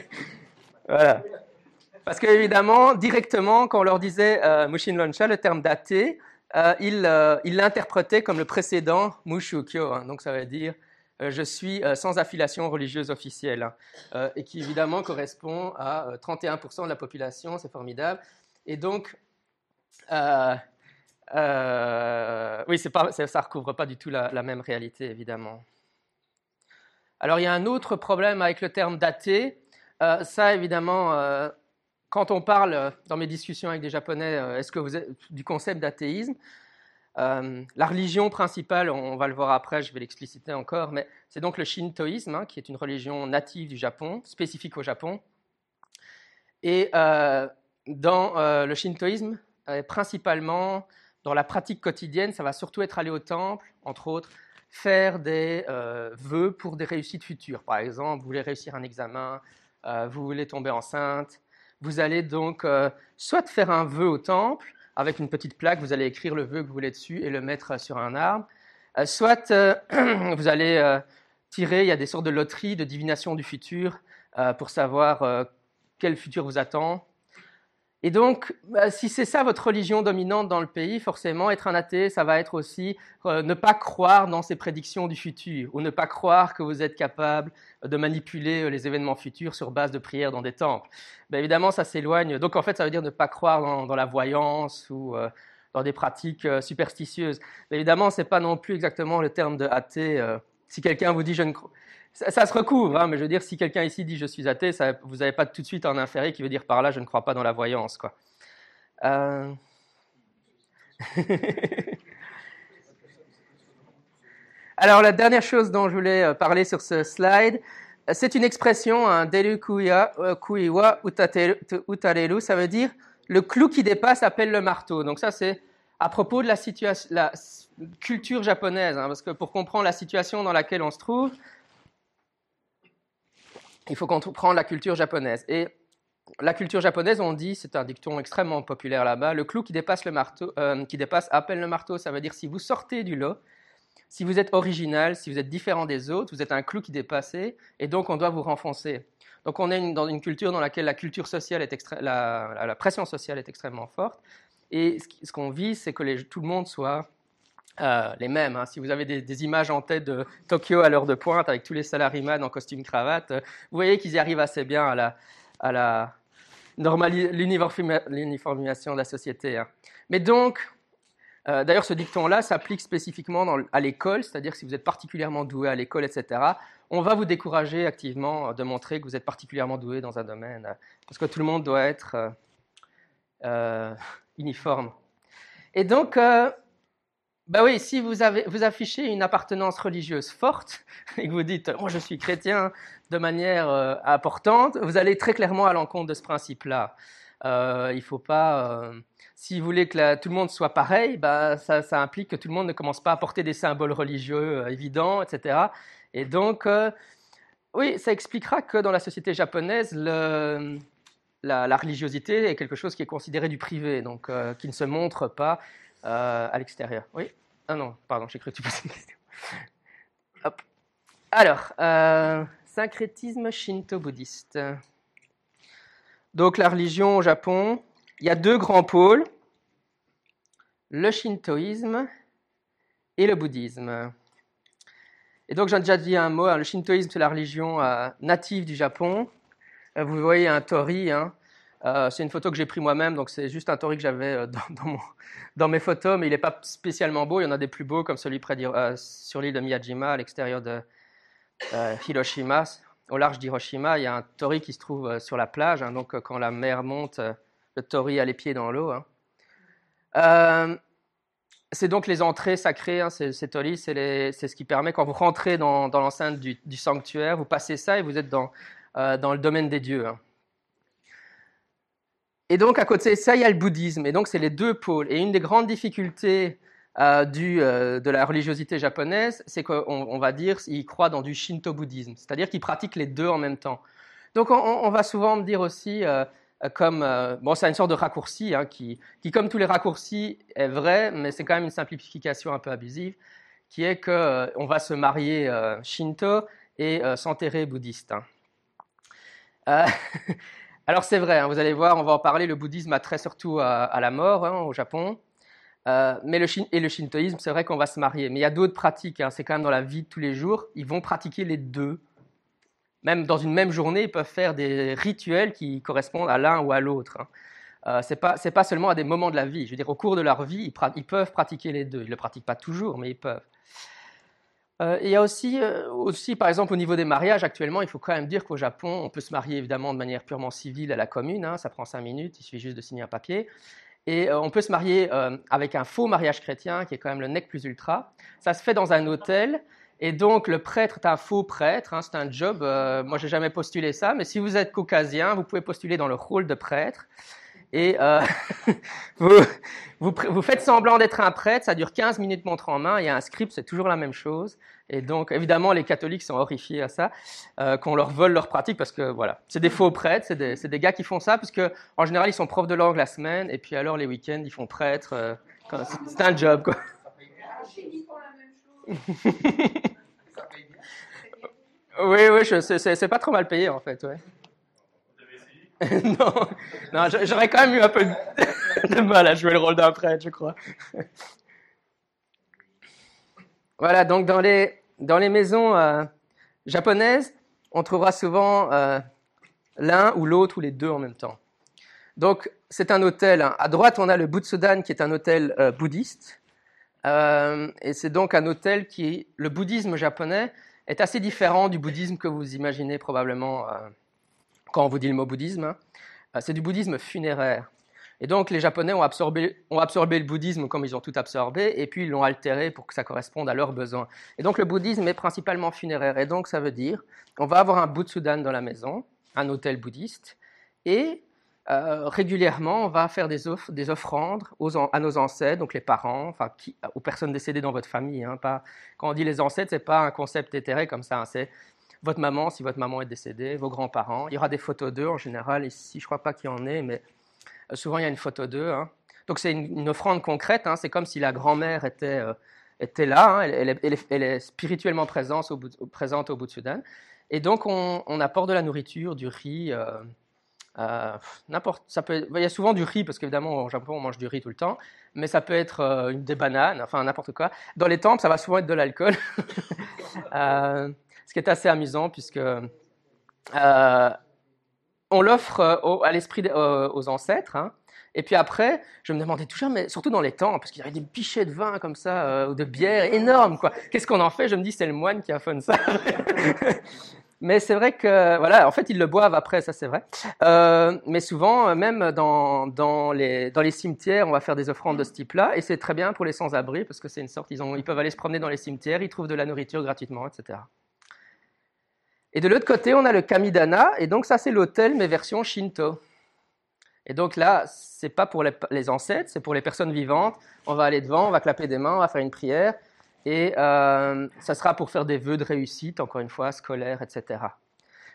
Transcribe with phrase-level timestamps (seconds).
[0.87, 1.21] voilà.
[2.05, 6.17] Parce qu'évidemment, directement, quand on leur disait euh, Mushin Lonsha, le terme daté,
[6.55, 9.93] euh, ils euh, l'interprétaient comme le précédent Mushukyo.
[9.93, 10.05] Hein.
[10.05, 10.73] donc ça veut dire
[11.21, 13.71] euh, je suis sans affiliation religieuse officielle.
[14.13, 14.31] Hein.
[14.35, 18.19] et qui évidemment correspond à 31% de la population, c'est formidable.
[18.65, 19.17] Et donc,
[20.09, 20.15] oui,
[22.89, 25.63] pas, ça ne recouvre pas du tout la, même réalité, évidemment.
[27.19, 29.61] Alors il y a un autre problème avec le terme daté.
[29.99, 31.51] ça, évidemment,
[32.11, 34.91] quand on parle euh, dans mes discussions avec des Japonais, euh, est-ce que vous
[35.31, 36.35] du concept d'athéisme?
[37.17, 41.39] Euh, La religion principale, on va le voir après, je vais l'expliciter encore, mais c'est
[41.39, 45.21] donc le shintoïsme, hein, qui est une religion native du Japon, spécifique au Japon.
[46.63, 46.91] Et
[47.87, 48.33] dans
[48.65, 49.37] le shintoïsme,
[49.87, 50.87] principalement
[51.23, 54.29] dans la pratique quotidienne, ça va surtout être aller au temple, entre autres,
[54.69, 55.65] faire des
[56.17, 57.63] vœux pour des réussites futures.
[57.63, 59.41] Par exemple, vous voulez réussir un examen,
[59.83, 61.39] vous voulez tomber enceinte,
[61.81, 65.93] vous allez donc euh, soit faire un vœu au temple, avec une petite plaque, vous
[65.93, 68.47] allez écrire le vœu que vous voulez dessus et le mettre sur un arbre,
[68.97, 69.75] euh, soit euh,
[70.37, 70.99] vous allez
[71.49, 73.99] tirer, il y a des sortes de loteries, de divination du futur,
[74.57, 75.47] pour savoir
[75.99, 77.05] quel futur vous attend,
[78.03, 81.75] et donc, bah, si c'est ça votre religion dominante dans le pays, forcément, être un
[81.75, 85.81] athée, ça va être aussi euh, ne pas croire dans ces prédictions du futur, ou
[85.81, 87.51] ne pas croire que vous êtes capable
[87.85, 90.89] de manipuler euh, les événements futurs sur base de prières dans des temples.
[91.29, 92.39] Ben, évidemment, ça s'éloigne.
[92.39, 95.29] Donc, en fait, ça veut dire ne pas croire dans, la voyance ou euh,
[95.75, 97.39] dans des pratiques superstitieuses.
[97.69, 100.19] Évidemment, ce n'est pas non plus exactement le terme de athée.
[100.71, 101.69] Si quelqu'un vous dit je ne crois
[102.13, 104.71] ça, se recouvre, hein, mais je veux dire, si quelqu'un ici dit je suis athée,
[105.03, 107.05] vous n'avez pas tout de suite en inféré qui veut dire par là je ne
[107.05, 107.97] crois pas dans la voyance.
[107.97, 108.13] Quoi.
[109.03, 109.53] Euh.
[114.77, 117.61] Alors, la dernière chose dont je voulais euh, parler sur ce slide,
[118.11, 120.99] c'est une expression, un deru euh, kuiwa
[121.87, 122.89] utareru, ça veut dire
[123.27, 125.03] le clou qui dépasse appelle le marteau.
[125.03, 125.61] Donc, ça, c'est
[126.01, 126.55] à propos de la,
[127.11, 127.31] la
[127.99, 131.31] culture japonaise, hein, parce que pour comprendre la situation dans laquelle on se trouve,
[133.87, 135.45] il faut comprendre la culture japonaise.
[135.47, 135.67] Et
[136.39, 140.03] la culture japonaise, on dit, c'est un dicton extrêmement populaire là-bas, le clou qui dépasse
[140.03, 141.99] le marteau, euh, qui dépasse appelle le marteau.
[141.99, 143.37] Ça veut dire si vous sortez du lot,
[144.09, 146.91] si vous êtes original, si vous êtes différent des autres, vous êtes un clou qui
[146.91, 149.05] dépasse, et donc on doit vous renfoncer.
[149.45, 153.05] Donc on est dans une culture dans laquelle la culture sociale est la, la, pression
[153.05, 154.19] sociale est extrêmement forte,
[154.71, 157.09] et ce qu'on vit, c'est que tout le monde soit
[157.79, 158.55] euh, les mêmes.
[158.55, 158.65] Hein.
[158.65, 161.73] Si vous avez des, images en tête de Tokyo à l'heure de pointe avec tous
[161.73, 163.39] les salariés en costume cravate, euh,
[163.71, 166.13] vous voyez qu'ils y arrivent assez bien à la, à
[166.77, 169.57] l'uniformisation de la société.
[169.57, 169.67] Hein.
[170.09, 170.59] Mais donc,
[171.47, 175.75] euh, d'ailleurs, ce dicton-là s'applique spécifiquement à l'école, c'est-à-dire si vous êtes particulièrement doué à
[175.75, 176.41] l'école, etc.,
[176.89, 180.67] on va vous décourager activement de montrer que vous êtes particulièrement doué dans un domaine,
[181.07, 182.33] parce que tout le monde doit être
[184.37, 184.91] uniforme.
[185.73, 186.17] Et donc,
[187.51, 190.85] bah oui, si vous, avez, vous affichez une appartenance religieuse forte
[191.17, 192.71] et que vous dites moi je suis chrétien
[193.09, 196.95] de manière euh, importante, vous allez très clairement à l'encontre de ce principe-là.
[197.43, 198.83] Euh, il faut pas.
[198.83, 199.01] Euh,
[199.35, 202.47] si vous voulez que tout le monde soit pareil, bah, ça, ça, implique que tout
[202.47, 205.57] le monde ne commence pas à porter des symboles religieux évidents, etc.
[206.13, 206.67] Et donc,
[207.73, 210.77] oui, ça expliquera que dans la société japonaise, le,
[211.43, 215.27] la, religiosité est quelque chose qui est considéré du privé, donc qui ne se montre
[215.27, 215.59] pas
[216.03, 217.03] à l'extérieur.
[217.13, 217.31] Oui
[217.67, 219.17] Ah non, pardon, j'ai cru que tu posais une question.
[221.31, 221.73] Alors,
[222.65, 224.59] syncrétisme shinto-bouddhiste.
[226.33, 227.83] Donc la religion au Japon,
[228.19, 229.25] il y a deux grands pôles,
[230.89, 232.07] le shintoïsme
[233.17, 234.13] et le bouddhisme.
[235.49, 236.57] Et donc j'en ai déjà dit un mot, hein.
[236.57, 239.29] le shintoïsme c'est la religion euh, native du Japon.
[239.97, 241.33] Euh, vous voyez un tori, hein.
[241.85, 244.47] euh, c'est une photo que j'ai prise moi-même, donc c'est juste un tori que j'avais
[244.75, 244.99] dans,
[245.57, 247.83] dans, mes photos, mais il n'est pas spécialement beau, il y en a des plus
[247.83, 248.57] beaux comme celui près
[248.95, 250.81] sur l'île de Miyajima à l'extérieur de
[252.07, 252.63] Hiroshima
[253.11, 255.83] au large d'Hiroshima, il y a un tori qui se trouve euh, sur la plage.
[255.83, 257.33] Hein, donc, euh, quand la mer monte, euh,
[257.75, 258.91] le tori a les pieds dans l'eau.
[260.13, 260.77] Hein.
[261.71, 265.57] c'est donc les entrées sacrées, hein, ces, toris, c'est ce qui permet, quand vous rentrez
[265.57, 268.51] dans, l'enceinte du, sanctuaire, vous passez ça et vous êtes dans,
[268.95, 270.05] dans le domaine des dieux.
[272.49, 274.05] Et donc, à côté ça, il y a le bouddhisme.
[274.05, 275.09] Et donc, c'est les deux pôles.
[275.09, 276.59] Et une des grandes difficultés
[276.99, 282.15] euh, euh, de la religiosité japonaise, c'est qu'on va dire qu'ils croient dans du shinto-bouddhisme,
[282.17, 283.81] c'est-à-dire qu'ils pratiquent les deux en même temps.
[284.35, 286.25] Donc on, va souvent me dire aussi, euh,
[286.73, 286.99] comme,
[287.41, 291.11] bon, c'est une sorte de raccourci hein, qui, qui, comme tous les raccourcis, est vrai,
[291.11, 293.15] mais c'est quand même une simplification un peu abusive,
[293.69, 295.49] qui est qu'on va se marier
[295.83, 296.45] shinto
[296.77, 298.11] et s'enterrer bouddhiste.
[298.11, 298.23] Hein.
[300.87, 303.17] alors c'est vrai, hein, vous allez voir, on va en parler, le bouddhisme a trait
[303.17, 305.19] surtout à, la mort au Japon.
[305.87, 308.29] Euh, mais le, et le shintoïsme, c'est vrai qu'on va se marier.
[308.29, 309.31] Mais il y a d'autres pratiques, hein.
[309.31, 310.65] c'est quand même dans la vie de tous les jours.
[310.75, 311.99] Ils vont pratiquer les deux.
[313.03, 316.71] Même dans une même journée, ils peuvent faire des rituels qui correspondent à l'un ou
[316.71, 317.17] à l'autre.
[317.19, 317.27] Hein.
[317.87, 319.65] Euh, ce n'est pas, seulement à des moments de la vie.
[319.65, 322.01] Je veux dire, au cours de leur vie, ils, peuvent pratiquer les deux.
[322.01, 323.41] Ils ne le pratiquent pas toujours, mais ils peuvent.
[324.81, 325.59] Euh, il y a aussi,
[325.93, 329.01] aussi, par exemple, au niveau des mariages, actuellement, il faut quand même dire qu'au Japon,
[329.03, 331.45] on peut se marier évidemment de manière purement civile à la commune.
[331.45, 331.57] Hein.
[331.57, 333.47] ça prend cinq minutes, il suffit juste de signer un papier.
[334.07, 337.09] Et euh, on peut se marier euh, avec un faux mariage chrétien, qui est quand
[337.09, 338.13] même le nec plus ultra.
[338.39, 339.63] Ça se fait dans un hôtel.
[339.99, 342.63] Et donc, le prêtre est un faux prêtre, hein, c'est un job.
[342.63, 346.07] Euh, moi, j'ai jamais postulé ça, mais si vous êtes caucasien, vous pouvez postuler dans
[346.07, 347.05] le rôle de prêtre.
[347.73, 348.21] Et euh,
[349.17, 349.39] vous,
[349.99, 353.05] vous, vous, faites semblant d'être un prêtre, ça dure 15 minutes montre en main, il
[353.05, 354.57] y a un script, c'est toujours la même chose.
[354.89, 357.11] Et donc, évidemment, les catholiques sont horrifiés à ça,
[357.59, 360.55] euh, qu'on leur vole leur pratique, parce que voilà, c'est des faux prêtres, c'est des,
[360.55, 361.61] des, gars qui font ça, puisque
[361.95, 364.51] en général, ils sont profs de langue la semaine, et puis alors les week-ends, ils
[364.51, 365.13] font prêtre.
[365.13, 365.35] Euh,
[366.07, 366.75] c'est un job, quoi.
[372.03, 374.17] oui, oui, c'est pas trop mal payé, en fait, ouais.
[376.03, 376.47] non,
[376.93, 378.05] non j'aurais quand même eu un peu
[378.87, 380.55] de mal à jouer le rôle d'un prêtre, je crois.
[383.79, 386.03] voilà, donc dans les, dans les maisons euh,
[386.65, 387.33] japonaises,
[387.71, 388.99] on trouvera souvent euh,
[389.77, 391.39] l'un ou l'autre ou les deux en même temps.
[392.17, 393.41] Donc c'est un hôtel.
[393.41, 393.55] Hein.
[393.57, 396.41] À droite, on a le Butsudan qui est un hôtel euh, bouddhiste.
[397.05, 400.53] et c'est donc un hôtel qui, le bouddhisme japonais,
[400.85, 403.65] est assez différent du bouddhisme que vous imaginez probablement
[404.71, 405.75] quand on vous dit le mot bouddhisme, hein,
[406.35, 407.71] euh, c'est du bouddhisme funéraire.
[408.21, 411.73] Et donc les Japonais ont absorbé, ont absorbé, le bouddhisme comme ils ont tout absorbé,
[411.77, 414.07] et puis ils l'ont altéré pour que ça corresponde à leurs besoins.
[414.37, 416.19] Et donc le bouddhisme est principalement funéraire.
[416.19, 417.01] Et donc ça veut dire
[417.35, 419.03] qu'on va avoir un Butsudan dans la maison,
[419.35, 420.37] un hôtel bouddhiste,
[420.85, 421.23] et
[421.69, 423.37] euh, régulièrement on va faire des,
[423.69, 424.43] des offrandes
[424.93, 426.51] à nos ancêtres, donc les parents, enfin
[426.93, 428.23] aux personnes décédées dans votre famille.
[428.23, 428.63] Hein, pas,
[428.97, 431.49] quand on dit les ancêtres, c'est pas un concept éthéré comme ça, hein, c'est
[432.03, 434.27] votre maman, si votre maman est décédée, vos grands-parents.
[434.29, 435.65] Il y aura des photos d'eux en général.
[435.65, 437.01] Ici, je ne crois pas qu'il y en ait, mais
[437.71, 438.71] euh, souvent il y a une photo d'eux.
[438.71, 438.89] Hein.
[439.27, 440.65] Donc c'est une, offrande concrète.
[440.65, 440.75] Hein.
[440.75, 442.33] C'est comme si la grand-mère était, euh,
[442.79, 443.37] était là.
[443.37, 443.41] Hein.
[443.43, 446.81] Elle, est, spirituellement présente au, bout, présente au de Sudan.
[447.29, 449.71] Et donc on, apporte de la nourriture, du riz.
[449.71, 451.17] Euh,
[451.49, 454.17] n'importe, ça peut il y a souvent du riz parce qu'évidemment au Japon on mange
[454.17, 454.77] du riz tout le temps,
[455.15, 457.51] mais ça peut être des bananes, enfin n'importe quoi.
[457.75, 459.15] Dans les temples, ça va souvent être de l'alcool.
[461.31, 462.35] ce qui est assez amusant puisque
[463.55, 464.09] euh,
[465.11, 467.55] on l'offre euh, à l'esprit euh, aux ancêtres.
[467.55, 467.71] Hein.
[468.15, 470.81] et puis après, je me demandais toujours, mais surtout dans les temps, parce qu'il y
[470.81, 473.71] avait des pichets de vin comme ça, ou de bière énormes, quoi.
[473.91, 474.49] Qu'est-ce qu'on en fait?
[474.49, 475.73] Je me dis, c'est le moine qui a ça.
[477.39, 480.03] mais c'est vrai que, voilà, en fait, ils le boivent après, ça c'est vrai.
[481.07, 485.05] mais souvent, même dans, dans, les, dans les cimetières, on va faire des offrandes de
[485.05, 487.63] ce type-là, et c'est très bien pour les sans-abri, parce que c'est une sorte, ils,
[487.63, 490.27] ont, ils peuvent aller se promener dans les cimetières, ils trouvent de la nourriture gratuitement,
[490.27, 490.59] etc.
[492.33, 495.43] Et de l'autre côté, on a le Kamidana, et donc ça c'est l'hôtel, mais version
[495.43, 495.99] Shinto.
[497.05, 500.35] Et donc là, c'est pas pour les, ancêtres, c'est pour les personnes vivantes.
[500.67, 502.75] On va aller devant, on va clapper des mains, on va faire une prière,
[503.25, 507.39] et euh, ça sera pour faire des vœux de réussite, encore une fois, scolaire, etc.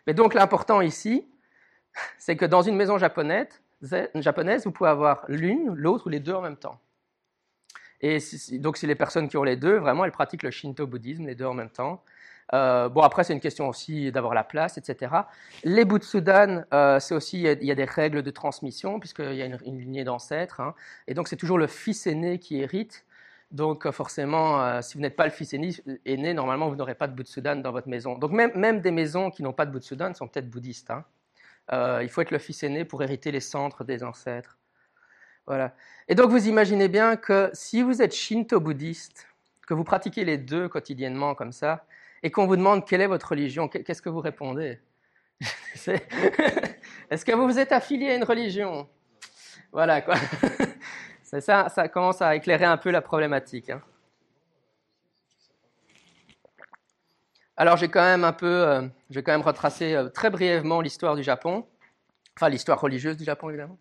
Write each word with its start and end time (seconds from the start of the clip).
Mais 0.06 0.14
donc 0.14 0.34
l'important 0.34 0.80
ici, 0.80 1.28
c'est 2.18 2.36
que 2.36 2.44
dans 2.44 2.62
une 2.62 2.76
maison 2.76 2.96
japonaise, 2.96 3.60
japonaise 4.14 4.64
vous 4.64 4.72
pouvez 4.72 4.90
avoir 4.90 5.24
l'une, 5.28 5.74
l'autre 5.74 6.06
ou 6.06 6.08
les 6.08 6.20
deux 6.20 6.34
en 6.34 6.40
même 6.40 6.56
temps. 6.56 6.80
Et 8.00 8.18
donc, 8.52 8.76
c'est 8.76 8.86
les 8.86 8.94
personnes 8.94 9.28
qui 9.28 9.36
ont 9.36 9.42
les 9.42 9.56
deux, 9.56 9.78
vraiment, 9.78 10.04
elles 10.04 10.12
pratiquent 10.12 10.42
le 10.42 10.50
shinto-bouddhisme, 10.50 11.26
les 11.26 11.34
deux 11.34 11.46
en 11.46 11.54
même 11.54 11.70
temps. 11.70 12.02
Euh, 12.54 12.88
bon, 12.88 13.02
après, 13.02 13.24
c'est 13.24 13.32
une 13.32 13.40
question 13.40 13.68
aussi 13.68 14.12
d'avoir 14.12 14.34
la 14.34 14.44
place, 14.44 14.78
etc. 14.78 15.12
Les 15.64 15.84
Butsudan, 15.84 16.64
euh, 16.72 17.00
c'est 17.00 17.14
aussi, 17.14 17.42
il 17.42 17.64
y, 17.64 17.70
a, 17.70 17.74
des 17.74 17.84
règles 17.84 18.22
de 18.22 18.30
transmission, 18.30 19.00
puisqu'il 19.00 19.34
y 19.34 19.42
a 19.42 19.46
une, 19.46 19.78
lignée 19.78 20.04
d'ancêtres. 20.04 20.60
Hein. 20.60 20.74
et 21.06 21.14
donc, 21.14 21.28
c'est 21.28 21.36
toujours 21.36 21.58
le 21.58 21.66
fils 21.66 22.06
aîné 22.06 22.38
qui 22.38 22.60
hérite. 22.60 23.04
Donc, 23.50 23.86
euh, 23.86 23.92
forcément, 23.92 24.80
si 24.82 24.94
vous 24.94 25.00
n'êtes 25.00 25.16
pas 25.16 25.24
le 25.24 25.30
fils 25.30 25.54
aîné, 25.54 26.34
normalement, 26.34 26.68
vous 26.68 26.76
n'aurez 26.76 26.94
pas 26.94 27.08
de 27.08 27.14
Butsudan 27.14 27.56
dans 27.56 27.72
votre 27.72 27.88
maison. 27.88 28.18
Donc, 28.18 28.32
même, 28.32 28.52
même 28.54 28.80
des 28.80 28.90
maisons 28.90 29.30
qui 29.30 29.42
n'ont 29.42 29.52
pas 29.52 29.66
de 29.66 29.72
Butsudan 29.72 30.14
sont 30.14 30.28
peut-être 30.28 30.50
bouddhistes. 30.50 30.90
Hein. 30.90 31.04
il 32.02 32.08
faut 32.08 32.20
être 32.22 32.30
le 32.30 32.38
fils 32.38 32.62
aîné 32.62 32.84
pour 32.84 33.02
hériter 33.02 33.32
les 33.32 33.40
centres 33.40 33.84
des 33.84 34.04
ancêtres. 34.04 34.58
Voilà. 35.46 35.74
Et 36.08 36.16
donc, 36.16 36.30
vous 36.30 36.48
imaginez 36.48 36.88
bien 36.88 37.16
que 37.16 37.50
si 37.52 37.82
vous 37.82 38.02
êtes 38.02 38.14
shinto-bouddhiste, 38.14 39.28
que 39.66 39.74
vous 39.74 39.84
pratiquez 39.84 40.24
les 40.24 40.38
deux 40.38 40.68
quotidiennement 40.68 41.34
comme 41.36 41.52
ça, 41.52 41.84
et 42.26 42.30
qu'on 42.32 42.44
vous 42.44 42.56
demande 42.56 42.84
quelle 42.84 43.02
est 43.02 43.06
votre 43.06 43.28
religion, 43.28 43.68
qu'est-ce 43.68 44.02
que 44.02 44.08
vous 44.08 44.18
répondez? 44.18 44.80
Est-ce 47.08 47.24
que 47.24 47.30
vous 47.30 47.46
vous 47.46 47.60
êtes 47.60 47.70
affilié 47.70 48.10
à 48.10 48.16
une 48.16 48.24
religion? 48.24 48.88
Voilà 49.70 50.00
quoi. 50.00 50.16
ça, 51.22 51.68
ça 51.68 51.88
commence 51.88 52.20
à 52.20 52.34
éclairer 52.34 52.64
un 52.64 52.78
peu 52.78 52.90
la 52.90 53.00
problématique. 53.00 53.70
Hein. 53.70 53.80
Alors 57.56 57.76
j'ai 57.76 57.88
quand 57.88 58.02
même 58.02 58.24
un 58.24 58.32
peu, 58.32 58.66
euh, 58.66 58.88
j'ai 59.10 59.22
quand 59.22 59.30
même 59.30 59.42
retracé 59.42 59.94
euh, 59.94 60.08
très 60.08 60.28
brièvement 60.28 60.80
l'histoire 60.80 61.14
du 61.14 61.22
Japon, 61.22 61.64
enfin 62.36 62.48
l'histoire 62.48 62.80
religieuse 62.80 63.16
du 63.16 63.22
Japon 63.22 63.50
évidemment. 63.50 63.78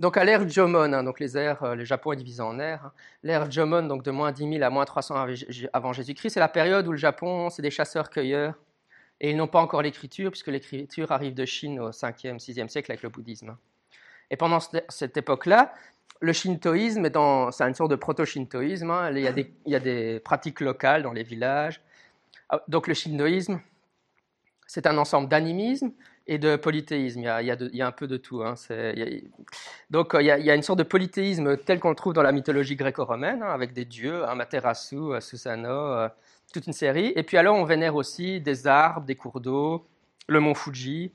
Donc 0.00 0.16
à 0.16 0.24
l'ère 0.24 0.48
Jomon, 0.48 0.94
hein, 0.94 1.04
donc 1.04 1.20
les 1.20 1.36
ères, 1.36 1.62
euh, 1.62 1.74
le 1.74 1.84
Japon 1.84 2.12
est 2.12 2.16
divisé 2.16 2.40
en 2.40 2.58
ères. 2.58 2.86
Hein. 2.86 2.92
L'ère 3.22 3.50
Jomon, 3.50 3.82
donc 3.82 4.02
de 4.02 4.10
moins 4.10 4.32
10 4.32 4.50
000 4.54 4.64
à 4.64 4.70
moins 4.70 4.86
300 4.86 5.26
avant 5.74 5.92
Jésus-Christ, 5.92 6.32
c'est 6.32 6.40
la 6.40 6.48
période 6.48 6.88
où 6.88 6.92
le 6.92 6.96
Japon, 6.96 7.50
c'est 7.50 7.60
des 7.60 7.70
chasseurs-cueilleurs. 7.70 8.54
Et 9.20 9.30
ils 9.30 9.36
n'ont 9.36 9.46
pas 9.46 9.60
encore 9.60 9.82
l'écriture, 9.82 10.30
puisque 10.30 10.46
l'écriture 10.46 11.12
arrive 11.12 11.34
de 11.34 11.44
Chine 11.44 11.78
au 11.80 11.90
5e, 11.90 12.38
6e 12.38 12.68
siècle 12.68 12.90
avec 12.90 13.02
le 13.02 13.10
bouddhisme. 13.10 13.54
Et 14.30 14.36
pendant 14.36 14.60
cette 14.88 15.18
époque-là, 15.18 15.74
le 16.20 16.32
shintoïsme, 16.32 17.06
c'est 17.52 17.64
une 17.64 17.74
sorte 17.74 17.90
de 17.90 17.96
proto-shintoïsme. 17.96 18.90
Hein. 18.90 19.10
il, 19.10 19.52
y 19.66 19.74
a 19.74 19.80
des, 19.80 20.20
pratiques 20.20 20.60
locales 20.60 21.02
dans 21.02 21.12
les 21.12 21.24
villages. 21.24 21.82
Ah, 22.48 22.62
donc 22.68 22.86
le 22.86 22.94
shintoïsme, 22.94 23.60
c'est 24.66 24.86
un 24.86 24.96
ensemble 24.96 25.28
d'animisme 25.28 25.92
et 26.30 26.38
de 26.38 26.54
polythéisme. 26.54 27.20
Il 27.20 27.24
y 27.74 27.82
a, 27.82 27.86
un 27.86 27.90
peu 27.90 28.06
de 28.06 28.16
tout. 28.16 28.42
Donc 29.90 30.16
il 30.18 30.24
y, 30.24 30.30
a, 30.30 30.54
une 30.54 30.62
sorte 30.62 30.78
de 30.78 30.84
polythéisme 30.84 31.56
tel 31.56 31.80
qu'on 31.80 31.90
le 31.90 31.96
trouve 31.96 32.12
dans 32.12 32.22
la 32.22 32.30
mythologie 32.30 32.76
gréco-romaine, 32.76 33.42
hein, 33.42 33.50
avec 33.50 33.72
des 33.72 33.84
dieux, 33.84 34.24
hein, 34.26 34.36
Materasu, 34.36 34.96
euh, 34.96 35.20
Susano, 35.20 35.68
euh, 35.68 36.08
toute 36.52 36.68
une 36.68 36.72
série. 36.72 37.12
Et 37.16 37.24
puis 37.24 37.36
alors 37.36 37.56
on 37.56 37.64
vénère 37.64 37.96
aussi 37.96 38.40
des 38.40 38.68
arbres, 38.68 39.06
des 39.06 39.16
cours 39.16 39.40
d'eau, 39.40 39.84
le 40.28 40.38
mont 40.38 40.54
Fuji. 40.54 41.10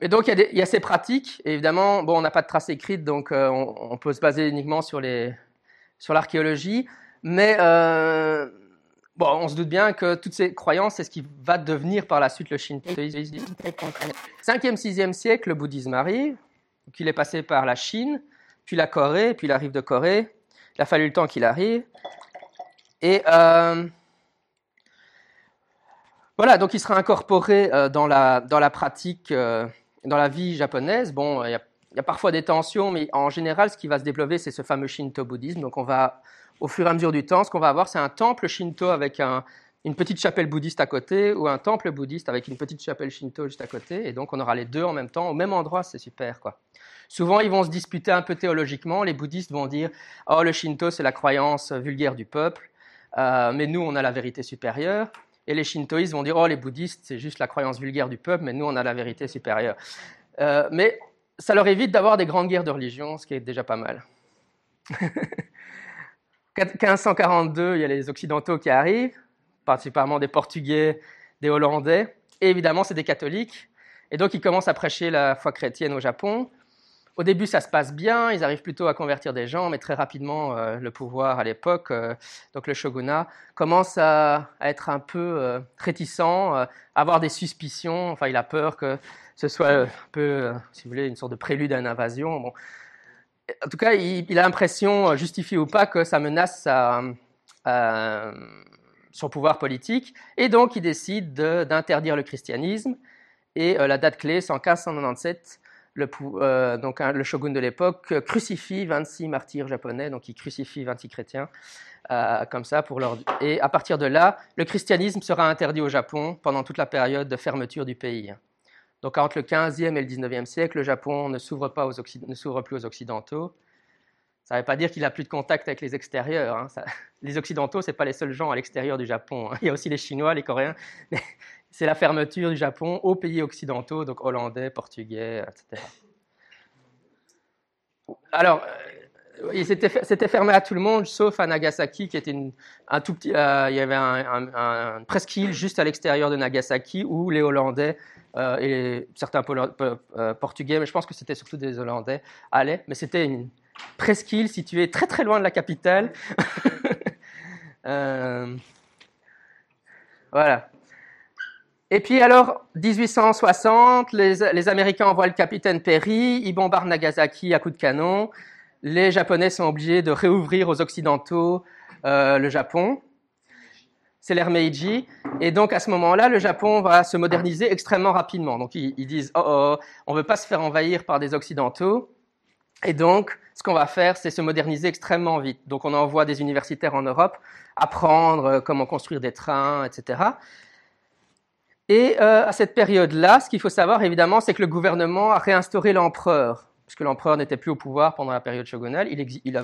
Et 0.00 0.08
donc 0.08 0.26
il 0.26 0.58
y, 0.58 0.62
a 0.62 0.66
ces 0.66 0.80
pratiques. 0.80 1.40
évidemment, 1.44 2.02
bon, 2.02 2.18
on 2.18 2.20
n'a 2.20 2.32
pas 2.32 2.42
de 2.42 2.48
traces 2.48 2.68
écrites, 2.68 3.04
donc 3.04 3.30
euh, 3.30 3.48
on, 3.48 3.96
peut 3.96 4.12
se 4.12 4.20
baser 4.20 4.48
uniquement 4.48 4.82
sur 4.82 5.00
l'archéologie. 5.00 6.88
Mais 7.22 7.56
Bon, 9.16 9.26
on 9.26 9.48
se 9.48 9.54
doute 9.54 9.68
bien 9.68 9.92
que 9.92 10.14
toutes 10.14 10.32
ces 10.32 10.54
croyances, 10.54 10.94
c'est 10.94 11.04
ce 11.04 11.10
qui 11.10 11.24
va 11.44 11.58
devenir 11.58 12.06
par 12.06 12.18
la 12.18 12.30
suite 12.30 12.48
le 12.48 12.56
shintoïsme. 12.56 13.44
5e, 14.42 14.76
6e 14.76 15.12
siècle, 15.12 15.50
le 15.50 15.54
bouddhisme 15.54 15.92
arrive. 15.92 16.36
Donc 16.86 16.98
il 16.98 17.08
est 17.08 17.12
passé 17.12 17.42
par 17.42 17.66
la 17.66 17.74
Chine, 17.74 18.22
puis 18.64 18.74
la 18.74 18.86
Corée, 18.86 19.34
puis 19.34 19.46
il 19.46 19.52
arrive 19.52 19.70
de 19.70 19.80
Corée. 19.80 20.34
Il 20.76 20.82
a 20.82 20.86
fallu 20.86 21.06
le 21.06 21.12
temps 21.12 21.26
qu'il 21.26 21.44
arrive. 21.44 21.84
Et 23.02 23.22
euh, 23.28 23.86
voilà, 26.38 26.56
donc 26.56 26.72
il 26.72 26.80
sera 26.80 26.96
incorporé 26.96 27.70
euh, 27.72 27.90
dans, 27.90 28.06
la, 28.06 28.40
dans 28.40 28.58
la 28.58 28.70
pratique, 28.70 29.30
euh, 29.30 29.66
dans 30.04 30.16
la 30.16 30.28
vie 30.28 30.56
japonaise. 30.56 31.12
Bon, 31.12 31.44
il 31.44 31.50
y, 31.50 31.54
a, 31.54 31.60
il 31.90 31.96
y 31.96 32.00
a 32.00 32.02
parfois 32.02 32.32
des 32.32 32.42
tensions, 32.42 32.90
mais 32.90 33.10
en 33.12 33.28
général, 33.28 33.68
ce 33.68 33.76
qui 33.76 33.88
va 33.88 33.98
se 33.98 34.04
développer, 34.04 34.38
c'est 34.38 34.50
ce 34.50 34.62
fameux 34.62 34.86
shinto-bouddhisme. 34.86 35.60
Donc 35.60 35.76
on 35.76 35.82
va 35.82 36.22
au 36.62 36.68
fur 36.68 36.86
et 36.86 36.90
à 36.90 36.94
mesure 36.94 37.10
du 37.10 37.26
temps, 37.26 37.42
ce 37.42 37.50
qu'on 37.50 37.58
va 37.58 37.68
avoir, 37.68 37.88
c'est 37.88 37.98
un 37.98 38.08
temple 38.08 38.46
shinto 38.46 38.88
avec 38.88 39.20
une 39.84 39.96
petite 39.96 40.20
chapelle 40.20 40.46
bouddhiste 40.46 40.78
à 40.78 40.86
côté 40.86 41.32
ou 41.32 41.48
un 41.48 41.58
temple 41.58 41.90
bouddhiste 41.90 42.28
avec 42.28 42.46
une 42.46 42.56
petite 42.56 42.80
chapelle 42.80 43.10
shinto 43.10 43.46
juste 43.46 43.60
à 43.60 43.66
côté. 43.66 44.06
Et 44.06 44.12
donc, 44.12 44.32
on 44.32 44.38
aura 44.38 44.54
les 44.54 44.64
deux 44.64 44.84
en 44.84 44.92
même 44.92 45.10
temps, 45.10 45.28
au 45.28 45.34
même 45.34 45.52
endroit, 45.52 45.82
c'est 45.82 45.98
super, 45.98 46.38
quoi. 46.38 46.60
Souvent, 47.08 47.40
ils 47.40 47.50
vont 47.50 47.64
se 47.64 47.68
disputer 47.68 48.12
un 48.12 48.22
peu 48.22 48.36
théologiquement. 48.36 49.02
Les 49.02 49.12
bouddhistes 49.12 49.50
vont 49.50 49.66
dire 49.66 49.90
Oh, 50.28 50.44
le 50.44 50.52
shinto, 50.52 50.92
c'est 50.92 51.02
la 51.02 51.10
croyance 51.10 51.72
vulgaire 51.72 52.14
du 52.14 52.26
peuple, 52.26 52.70
euh, 53.18 53.52
mais 53.52 53.66
nous, 53.66 53.80
on 53.80 53.96
a 53.96 54.02
la 54.02 54.12
vérité 54.12 54.44
supérieure. 54.44 55.10
Et 55.48 55.54
les 55.54 55.64
shintoïstes 55.64 56.12
vont 56.12 56.22
dire 56.22 56.36
Oh, 56.36 56.46
les 56.46 56.56
bouddhistes, 56.56 57.00
c'est 57.02 57.18
juste 57.18 57.40
la 57.40 57.48
croyance 57.48 57.80
vulgaire 57.80 58.08
du 58.08 58.18
peuple, 58.18 58.44
mais 58.44 58.52
nous, 58.52 58.66
on 58.66 58.76
a 58.76 58.84
la 58.84 58.94
vérité 58.94 59.26
supérieure. 59.26 59.74
Euh, 60.40 60.68
mais 60.70 61.00
ça 61.40 61.56
leur 61.56 61.66
évite 61.66 61.90
d'avoir 61.90 62.16
des 62.16 62.26
grandes 62.26 62.46
guerres 62.46 62.62
de 62.62 62.70
religion, 62.70 63.18
ce 63.18 63.26
qui 63.26 63.34
est 63.34 63.40
déjà 63.40 63.64
pas 63.64 63.76
mal. 63.76 64.04
1542, 66.58 67.76
il 67.76 67.80
y 67.80 67.84
a 67.84 67.88
les 67.88 68.10
Occidentaux 68.10 68.58
qui 68.58 68.70
arrivent, 68.70 69.16
particulièrement 69.64 70.18
des 70.18 70.28
Portugais, 70.28 71.00
des 71.40 71.48
Hollandais, 71.48 72.14
et 72.40 72.50
évidemment, 72.50 72.84
c'est 72.84 72.94
des 72.94 73.04
catholiques. 73.04 73.70
Et 74.10 74.16
donc, 74.16 74.34
ils 74.34 74.40
commencent 74.40 74.68
à 74.68 74.74
prêcher 74.74 75.10
la 75.10 75.34
foi 75.34 75.52
chrétienne 75.52 75.92
au 75.92 76.00
Japon. 76.00 76.50
Au 77.16 77.24
début, 77.24 77.46
ça 77.46 77.60
se 77.60 77.68
passe 77.68 77.92
bien, 77.92 78.32
ils 78.32 78.42
arrivent 78.42 78.62
plutôt 78.62 78.86
à 78.86 78.94
convertir 78.94 79.34
des 79.34 79.46
gens, 79.46 79.68
mais 79.68 79.78
très 79.78 79.92
rapidement, 79.92 80.56
euh, 80.56 80.78
le 80.78 80.90
pouvoir 80.90 81.38
à 81.38 81.44
l'époque, 81.44 81.90
euh, 81.90 82.14
donc 82.54 82.66
le 82.66 82.72
shogunat, 82.72 83.28
commence 83.54 83.98
à, 83.98 84.48
être 84.62 84.88
un 84.88 84.98
peu 84.98 85.18
euh, 85.18 85.60
réticent, 85.76 86.20
à 86.20 86.70
avoir 86.94 87.20
des 87.20 87.28
suspicions. 87.28 88.10
Enfin, 88.10 88.28
il 88.28 88.36
a 88.36 88.42
peur 88.42 88.76
que 88.76 88.98
ce 89.36 89.48
soit 89.48 89.68
un 89.68 89.88
peu, 90.10 90.52
si 90.72 90.84
vous 90.84 90.90
voulez, 90.90 91.06
une 91.06 91.16
sorte 91.16 91.32
de 91.32 91.36
prélude 91.36 91.72
à 91.74 91.78
une 91.78 91.86
invasion. 91.86 92.40
Bon, 92.40 92.52
en 93.64 93.68
tout 93.68 93.76
cas, 93.76 93.94
il, 93.94 94.38
a 94.38 94.42
l'impression, 94.42 95.10
euh, 95.10 95.16
justifié 95.16 95.58
ou 95.58 95.66
pas, 95.66 95.86
que 95.86 96.04
ça 96.04 96.18
menace 96.18 96.68
son 99.14 99.28
pouvoir 99.28 99.58
politique. 99.58 100.14
Et 100.36 100.48
donc, 100.48 100.76
il 100.76 100.82
décide 100.82 101.34
d'interdire 101.34 102.16
le 102.16 102.22
christianisme. 102.22 102.96
Et 103.54 103.78
euh, 103.78 103.86
la 103.86 103.98
date 103.98 104.16
clé, 104.16 104.40
c'est 104.40 104.52
en 104.52 104.56
1597. 104.56 105.60
Le, 105.94 106.08
euh, 106.36 107.12
le 107.12 107.22
shogun 107.22 107.50
de 107.50 107.60
l'époque 107.60 108.18
crucifie 108.20 108.86
26 108.86 109.28
martyrs 109.28 109.68
japonais, 109.68 110.08
donc 110.08 110.26
il 110.26 110.34
crucifie 110.34 110.84
26 110.84 111.08
chrétiens, 111.10 111.50
comme 112.50 112.64
ça, 112.64 112.82
pour. 112.82 112.98
Et 113.42 113.60
à 113.60 113.68
partir 113.68 113.98
de 113.98 114.06
là, 114.06 114.38
le 114.56 114.64
christianisme 114.64 115.20
sera 115.20 115.50
interdit 115.50 115.82
au 115.82 115.90
Japon 115.90 116.38
pendant 116.42 116.62
toute 116.62 116.78
la 116.78 116.86
période 116.86 117.28
de 117.28 117.36
fermeture 117.36 117.84
du 117.84 117.94
pays. 117.94 118.32
Donc 119.02 119.18
entre 119.18 119.36
le 119.38 119.42
15e 119.42 119.96
et 119.96 120.00
le 120.00 120.06
19e 120.06 120.46
siècle, 120.46 120.78
le 120.78 120.84
Japon 120.84 121.28
ne 121.28 121.38
s'ouvre, 121.38 121.68
pas 121.68 121.86
aux 121.86 121.92
ne 121.92 122.34
s'ouvre 122.34 122.62
plus 122.62 122.76
aux 122.76 122.84
Occidentaux. 122.86 123.54
Ça 124.44 124.54
ne 124.54 124.60
veut 124.60 124.64
pas 124.64 124.76
dire 124.76 124.90
qu'il 124.90 125.02
n'a 125.02 125.10
plus 125.10 125.24
de 125.24 125.28
contact 125.28 125.68
avec 125.68 125.80
les 125.80 125.94
extérieurs. 125.94 126.56
Hein. 126.56 126.66
les 127.22 127.36
Occidentaux, 127.36 127.82
ce 127.82 127.90
n'est 127.90 127.96
pas 127.96 128.04
les 128.04 128.12
seuls 128.12 128.32
gens 128.32 128.50
à 128.50 128.56
l'extérieur 128.56 128.98
du 128.98 129.06
Japon. 129.06 129.50
Hein. 129.52 129.58
Il 129.60 129.66
y 129.66 129.70
a 129.70 129.72
aussi 129.72 129.88
les 129.88 129.96
Chinois, 129.96 130.34
les 130.34 130.42
Coréens. 130.42 130.76
C'est 131.70 131.86
la 131.86 131.94
fermeture 131.94 132.50
du 132.50 132.56
Japon 132.56 133.00
aux 133.02 133.14
pays 133.14 133.40
occidentaux, 133.42 134.04
donc 134.04 134.24
hollandais, 134.24 134.70
portugais, 134.70 135.42
etc. 135.48 135.82
Alors, 138.30 138.62
euh, 138.62 139.01
c'était 139.64 140.28
fermé 140.28 140.52
à 140.52 140.60
tout 140.60 140.74
le 140.74 140.80
monde, 140.80 141.06
sauf 141.06 141.40
à 141.40 141.46
Nagasaki, 141.46 142.08
qui 142.08 142.16
était 142.16 142.34
un 142.88 143.00
tout 143.00 143.14
petit. 143.14 143.32
Euh, 143.34 143.68
il 143.70 143.76
y 143.76 143.80
avait 143.80 143.94
un, 143.94 145.02
presqu'île 145.06 145.52
juste 145.52 145.78
à 145.78 145.84
l'extérieur 145.84 146.30
de 146.30 146.36
Nagasaki 146.36 147.04
où 147.04 147.30
les 147.30 147.42
Hollandais 147.42 147.96
euh, 148.36 148.58
et 148.60 149.08
certains 149.14 149.42
euh, 149.48 150.34
portugais, 150.34 150.78
mais 150.78 150.86
je 150.86 150.92
pense 150.92 151.06
que 151.06 151.14
c'était 151.14 151.34
surtout 151.34 151.56
des 151.56 151.78
Hollandais, 151.78 152.22
allaient. 152.50 152.84
Mais 152.88 152.94
c'était 152.94 153.24
une 153.24 153.48
presqu'île 153.96 154.48
située 154.48 154.90
très 154.90 155.06
très 155.06 155.24
loin 155.24 155.38
de 155.38 155.44
la 155.44 155.50
capitale. 155.50 156.12
Voilà. 160.34 160.70
Et 161.90 162.00
puis 162.00 162.22
alors, 162.22 162.64
1860, 162.76 164.12
les, 164.12 164.36
les, 164.54 164.68
Américains 164.70 165.04
envoient 165.04 165.26
le 165.26 165.34
capitaine 165.34 165.82
Perry, 165.82 166.40
ils 166.42 166.54
bombardent 166.54 166.88
Nagasaki 166.88 167.52
à 167.52 167.58
coups 167.58 167.74
de 167.74 167.78
canon. 167.78 168.30
Les 168.82 169.12
Japonais 169.12 169.50
sont 169.50 169.64
obligés 169.64 170.02
de 170.02 170.10
réouvrir 170.10 170.68
aux 170.68 170.80
Occidentaux 170.80 171.64
le 172.04 172.48
Japon 172.48 173.00
c'est 174.22 174.34
l'ère 174.34 174.50
Meiji. 174.50 175.06
Et 175.40 175.50
donc, 175.50 175.74
à 175.74 175.80
ce 175.80 175.90
moment-là, 175.90 176.28
le 176.28 176.38
Japon 176.38 176.80
va 176.80 177.04
se 177.04 177.16
moderniser 177.16 177.70
extrêmement 177.70 178.12
rapidement. 178.12 178.56
Donc, 178.56 178.74
ils, 178.76 179.06
disent, 179.06 179.32
oh, 179.34 179.42
oh, 179.44 179.76
on 180.06 180.12
ne 180.12 180.18
veut 180.18 180.24
pas 180.24 180.36
se 180.36 180.46
faire 180.46 180.62
envahir 180.62 181.04
par 181.04 181.18
des 181.18 181.34
Occidentaux. 181.34 182.14
Et 182.84 182.94
donc, 182.94 183.38
ce 183.54 183.64
qu'on 183.64 183.74
va 183.74 183.86
faire, 183.86 184.16
c'est 184.16 184.30
se 184.30 184.40
moderniser 184.40 184.86
extrêmement 184.86 185.40
vite. 185.40 185.60
Donc, 185.66 185.84
on 185.84 185.92
envoie 185.92 186.24
des 186.24 186.40
universitaires 186.40 186.94
en 186.94 187.02
Europe 187.02 187.36
apprendre 187.74 188.44
euh, 188.44 188.60
comment 188.60 188.86
construire 188.86 189.20
des 189.20 189.32
trains, 189.32 189.84
etc. 189.84 190.22
Et 191.88 192.16
euh, 192.20 192.46
à 192.46 192.52
cette 192.52 192.74
période-là, 192.74 193.40
ce 193.40 193.50
qu'il 193.50 193.60
faut 193.60 193.68
savoir 193.68 194.02
évidemment, 194.02 194.40
c'est 194.40 194.54
que 194.54 194.62
le 194.62 194.68
gouvernement 194.68 195.32
a 195.32 195.38
réinstauré 195.38 195.92
l'empereur, 195.92 196.68
puisque 196.92 197.06
l'empereur 197.06 197.38
n'était 197.38 197.56
plus 197.56 197.70
au 197.70 197.74
pouvoir 197.74 198.14
pendant 198.14 198.32
la 198.32 198.40
période 198.40 198.66
shogunale. 198.66 199.08
Il, 199.10 199.18
avait 199.18 199.32
il, 199.46 199.54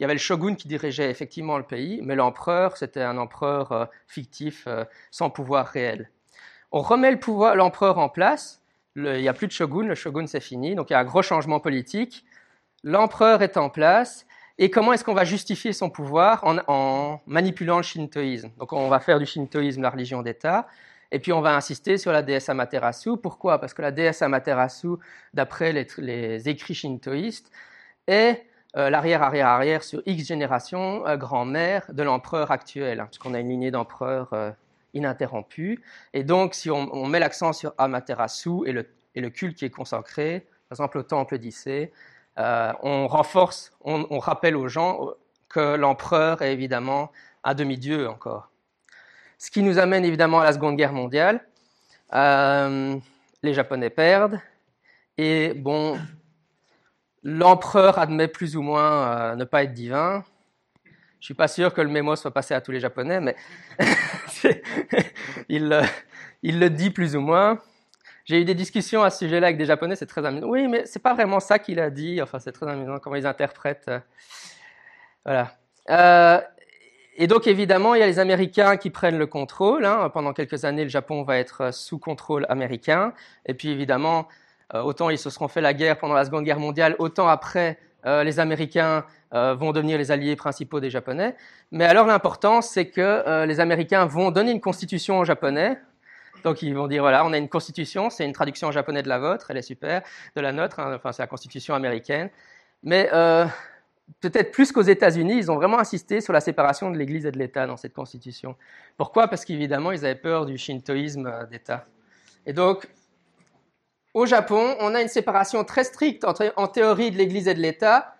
y 0.00 0.04
avait 0.04 0.12
le 0.12 0.18
shogun 0.18 0.54
qui 0.54 0.68
dirigeait 0.68 1.08
effectivement 1.08 1.56
le 1.56 1.64
pays, 1.64 2.00
mais 2.02 2.14
l'empereur, 2.14 2.76
c'était 2.76 3.00
un 3.00 3.16
empereur 3.16 3.72
euh, 3.72 3.86
fictif, 4.06 4.64
euh, 4.66 4.84
sans 5.10 5.30
pouvoir 5.30 5.68
réel. 5.68 6.10
On 6.70 6.82
remet 6.82 7.18
l'empereur 7.54 7.96
en 7.96 8.10
place, 8.10 8.60
il 8.94 9.04
n'y 9.04 9.28
a 9.28 9.32
plus 9.32 9.46
de 9.46 9.52
shogun, 9.52 9.86
le 9.86 9.94
shogun 9.94 10.26
c'est 10.26 10.40
fini, 10.40 10.74
donc 10.74 10.90
il 10.90 10.92
y 10.92 10.96
a 10.96 10.98
un 10.98 11.04
gros 11.04 11.22
changement 11.22 11.60
politique. 11.60 12.26
L'empereur 12.84 13.40
est 13.40 13.56
en 13.56 13.70
place, 13.70 14.26
et 14.58 14.68
comment 14.68 14.92
est-ce 14.92 15.02
qu'on 15.02 15.14
va 15.14 15.24
justifier 15.24 15.72
son 15.72 15.88
pouvoir? 15.88 16.44
En, 16.44 17.22
manipulant 17.26 17.78
le 17.78 17.82
shintoïsme 17.84 18.50
Donc 18.58 18.74
on 18.74 18.90
va 18.90 19.00
faire 19.00 19.18
du 19.18 19.24
shintoïsme 19.24 19.80
la 19.80 19.88
religion 19.88 20.20
d'État, 20.20 20.68
et 21.12 21.18
puis 21.18 21.32
on 21.32 21.40
va 21.40 21.56
insister 21.56 21.98
sur 21.98 22.12
la 22.12 22.22
déesse 22.22 22.48
Amaterasu. 22.48 23.16
Pourquoi? 23.16 23.58
Parce 23.58 23.74
que 23.74 23.82
la 23.82 23.90
déesse 23.90 24.22
Amaterasu, 24.22 24.96
d'après 25.34 25.72
les, 25.72 26.48
écrits 26.48 26.74
shintoïstes, 26.74 27.50
est 28.06 28.46
euh, 28.76 28.90
l'arrière-arrière-arrière 28.90 29.82
sur 29.82 30.02
X 30.06 30.26
générations 30.26 31.06
euh, 31.06 31.16
grand-mère 31.16 31.84
de 31.92 32.02
l'empereur 32.02 32.52
actuel, 32.52 33.00
hein, 33.00 33.06
puisqu'on 33.06 33.34
a 33.34 33.40
une 33.40 33.48
lignée 33.48 33.72
d'empereurs 33.72 34.32
euh, 34.32 34.52
ininterrompue. 34.94 35.82
Et 36.14 36.22
donc, 36.22 36.54
si 36.54 36.70
on, 36.70 37.06
met 37.06 37.18
l'accent 37.18 37.52
sur 37.52 37.74
Amaterasu 37.78 38.66
et 38.66 38.72
le, 38.72 39.30
culte 39.30 39.56
qui 39.56 39.64
est 39.64 39.70
consacré, 39.70 40.46
par 40.68 40.76
exemple 40.76 40.98
au 40.98 41.02
temple 41.02 41.38
d'Issée, 41.38 41.92
on 42.36 43.06
renforce, 43.06 43.72
on, 43.82 44.06
on 44.08 44.18
rappelle 44.18 44.56
aux 44.56 44.68
gens 44.68 45.10
que 45.48 45.76
l'empereur 45.76 46.40
est 46.40 46.52
évidemment 46.52 47.10
un 47.44 47.54
demi-dieu 47.54 48.08
encore. 48.08 48.49
Ce 49.40 49.50
qui 49.50 49.62
nous 49.62 49.78
amène 49.78 50.04
évidemment 50.04 50.40
à 50.40 50.44
la 50.44 50.52
Seconde 50.52 50.76
Guerre 50.76 50.92
mondiale. 50.92 51.40
Euh, 52.12 52.94
les 53.42 53.54
Japonais 53.54 53.88
perdent. 53.88 54.38
Et 55.16 55.54
bon, 55.54 55.98
l'empereur 57.22 57.98
admet 57.98 58.28
plus 58.28 58.54
ou 58.54 58.60
moins 58.60 59.32
euh, 59.32 59.36
ne 59.36 59.44
pas 59.44 59.62
être 59.62 59.72
divin. 59.72 60.22
Je 61.20 61.24
suis 61.24 61.34
pas 61.34 61.48
sûr 61.48 61.72
que 61.72 61.80
le 61.80 61.88
mémo 61.88 62.16
soit 62.16 62.34
passé 62.34 62.52
à 62.52 62.60
tous 62.60 62.70
les 62.70 62.80
Japonais, 62.80 63.18
mais 63.18 63.34
il, 65.48 65.88
il, 66.42 66.60
le 66.60 66.68
dit 66.68 66.90
plus 66.90 67.16
ou 67.16 67.20
moins. 67.20 67.58
J'ai 68.26 68.42
eu 68.42 68.44
des 68.44 68.54
discussions 68.54 69.02
à 69.02 69.08
ce 69.08 69.20
sujet-là 69.20 69.46
avec 69.46 69.56
des 69.56 69.64
Japonais, 69.64 69.96
c'est 69.96 70.04
très 70.04 70.24
amusant. 70.26 70.48
Oui, 70.48 70.68
mais 70.68 70.84
c'est 70.84 71.02
pas 71.02 71.14
vraiment 71.14 71.40
ça 71.40 71.58
qu'il 71.58 71.80
a 71.80 71.88
dit. 71.88 72.20
Enfin, 72.20 72.40
c'est 72.40 72.52
très 72.52 72.68
amusant 72.68 72.98
comment 72.98 73.16
ils 73.16 73.26
interprètent. 73.26 73.90
Voilà. 75.24 75.56
Et 77.22 77.26
donc 77.26 77.46
évidemment, 77.46 77.94
il 77.94 78.00
y 78.00 78.02
a 78.02 78.06
les 78.06 78.18
Américains 78.18 78.78
qui 78.78 78.88
prennent 78.88 79.18
le 79.18 79.26
contrôle. 79.26 79.84
Hein. 79.84 80.08
Pendant 80.08 80.32
quelques 80.32 80.64
années, 80.64 80.84
le 80.84 80.88
Japon 80.88 81.22
va 81.22 81.36
être 81.36 81.64
euh, 81.64 81.70
sous 81.70 81.98
contrôle 81.98 82.46
américain. 82.48 83.12
Et 83.44 83.52
puis 83.52 83.68
évidemment, 83.68 84.26
euh, 84.72 84.80
autant 84.80 85.10
ils 85.10 85.18
se 85.18 85.28
seront 85.28 85.46
fait 85.46 85.60
la 85.60 85.74
guerre 85.74 85.98
pendant 85.98 86.14
la 86.14 86.24
Seconde 86.24 86.44
Guerre 86.44 86.58
mondiale, 86.58 86.96
autant 86.98 87.28
après, 87.28 87.78
euh, 88.06 88.24
les 88.24 88.40
Américains 88.40 89.04
vont 89.32 89.70
devenir 89.70 89.96
les 89.96 90.10
alliés 90.10 90.34
principaux 90.34 90.80
des 90.80 90.90
Japonais. 90.90 91.36
Mais 91.70 91.84
alors 91.84 92.04
l'important, 92.04 92.62
c'est 92.62 92.88
que 92.88 93.44
les 93.44 93.60
Américains 93.60 94.04
vont 94.04 94.32
donner 94.32 94.50
une 94.50 94.60
constitution 94.60 95.20
aux 95.20 95.24
Japonais. 95.24 95.78
Donc 96.42 96.62
ils 96.62 96.74
vont 96.74 96.88
dire 96.88 97.02
voilà, 97.02 97.24
on 97.24 97.32
a 97.32 97.38
une 97.38 97.48
constitution, 97.48 98.10
c'est 98.10 98.24
une 98.24 98.32
traduction 98.32 98.66
en 98.66 98.72
japonais 98.72 99.04
de 99.04 99.08
la 99.08 99.20
vôtre, 99.20 99.52
elle 99.52 99.56
est 99.56 99.62
super, 99.62 100.02
de 100.34 100.40
la 100.40 100.50
nôtre, 100.50 100.80
hein. 100.80 100.94
enfin 100.96 101.12
c'est 101.12 101.22
la 101.22 101.28
constitution 101.28 101.76
américaine. 101.76 102.28
Mais 102.82 103.08
peut-être 104.20 104.50
plus 104.50 104.72
qu'aux 104.72 104.82
États-Unis, 104.82 105.36
ils 105.36 105.50
ont 105.50 105.56
vraiment 105.56 105.78
insisté 105.78 106.20
sur 106.20 106.32
la 106.32 106.40
séparation 106.40 106.90
de 106.90 106.98
l'Église 106.98 107.26
et 107.26 107.30
de 107.30 107.38
l'État 107.38 107.66
dans 107.66 107.76
cette 107.76 107.92
constitution. 107.92 108.56
Pourquoi? 108.96 109.28
Parce 109.28 109.44
qu'évidemment, 109.44 109.92
ils 109.92 110.04
avaient 110.04 110.14
peur 110.14 110.46
du 110.46 110.58
shintoïsme 110.58 111.26
euh, 111.26 111.46
d'État. 111.46 111.86
Et 112.46 112.52
donc, 112.52 112.88
au 114.14 114.26
Japon, 114.26 114.76
on 114.80 114.94
a 114.94 115.02
une 115.02 115.08
séparation 115.08 115.62
très 115.64 115.84
stricte 115.84 116.24
entre, 116.24 116.52
en 116.56 116.66
théorie 116.66 117.10
de 117.10 117.16
l'Église 117.16 117.46
et 117.46 117.54
de 117.54 117.60
l'État, 117.60 118.16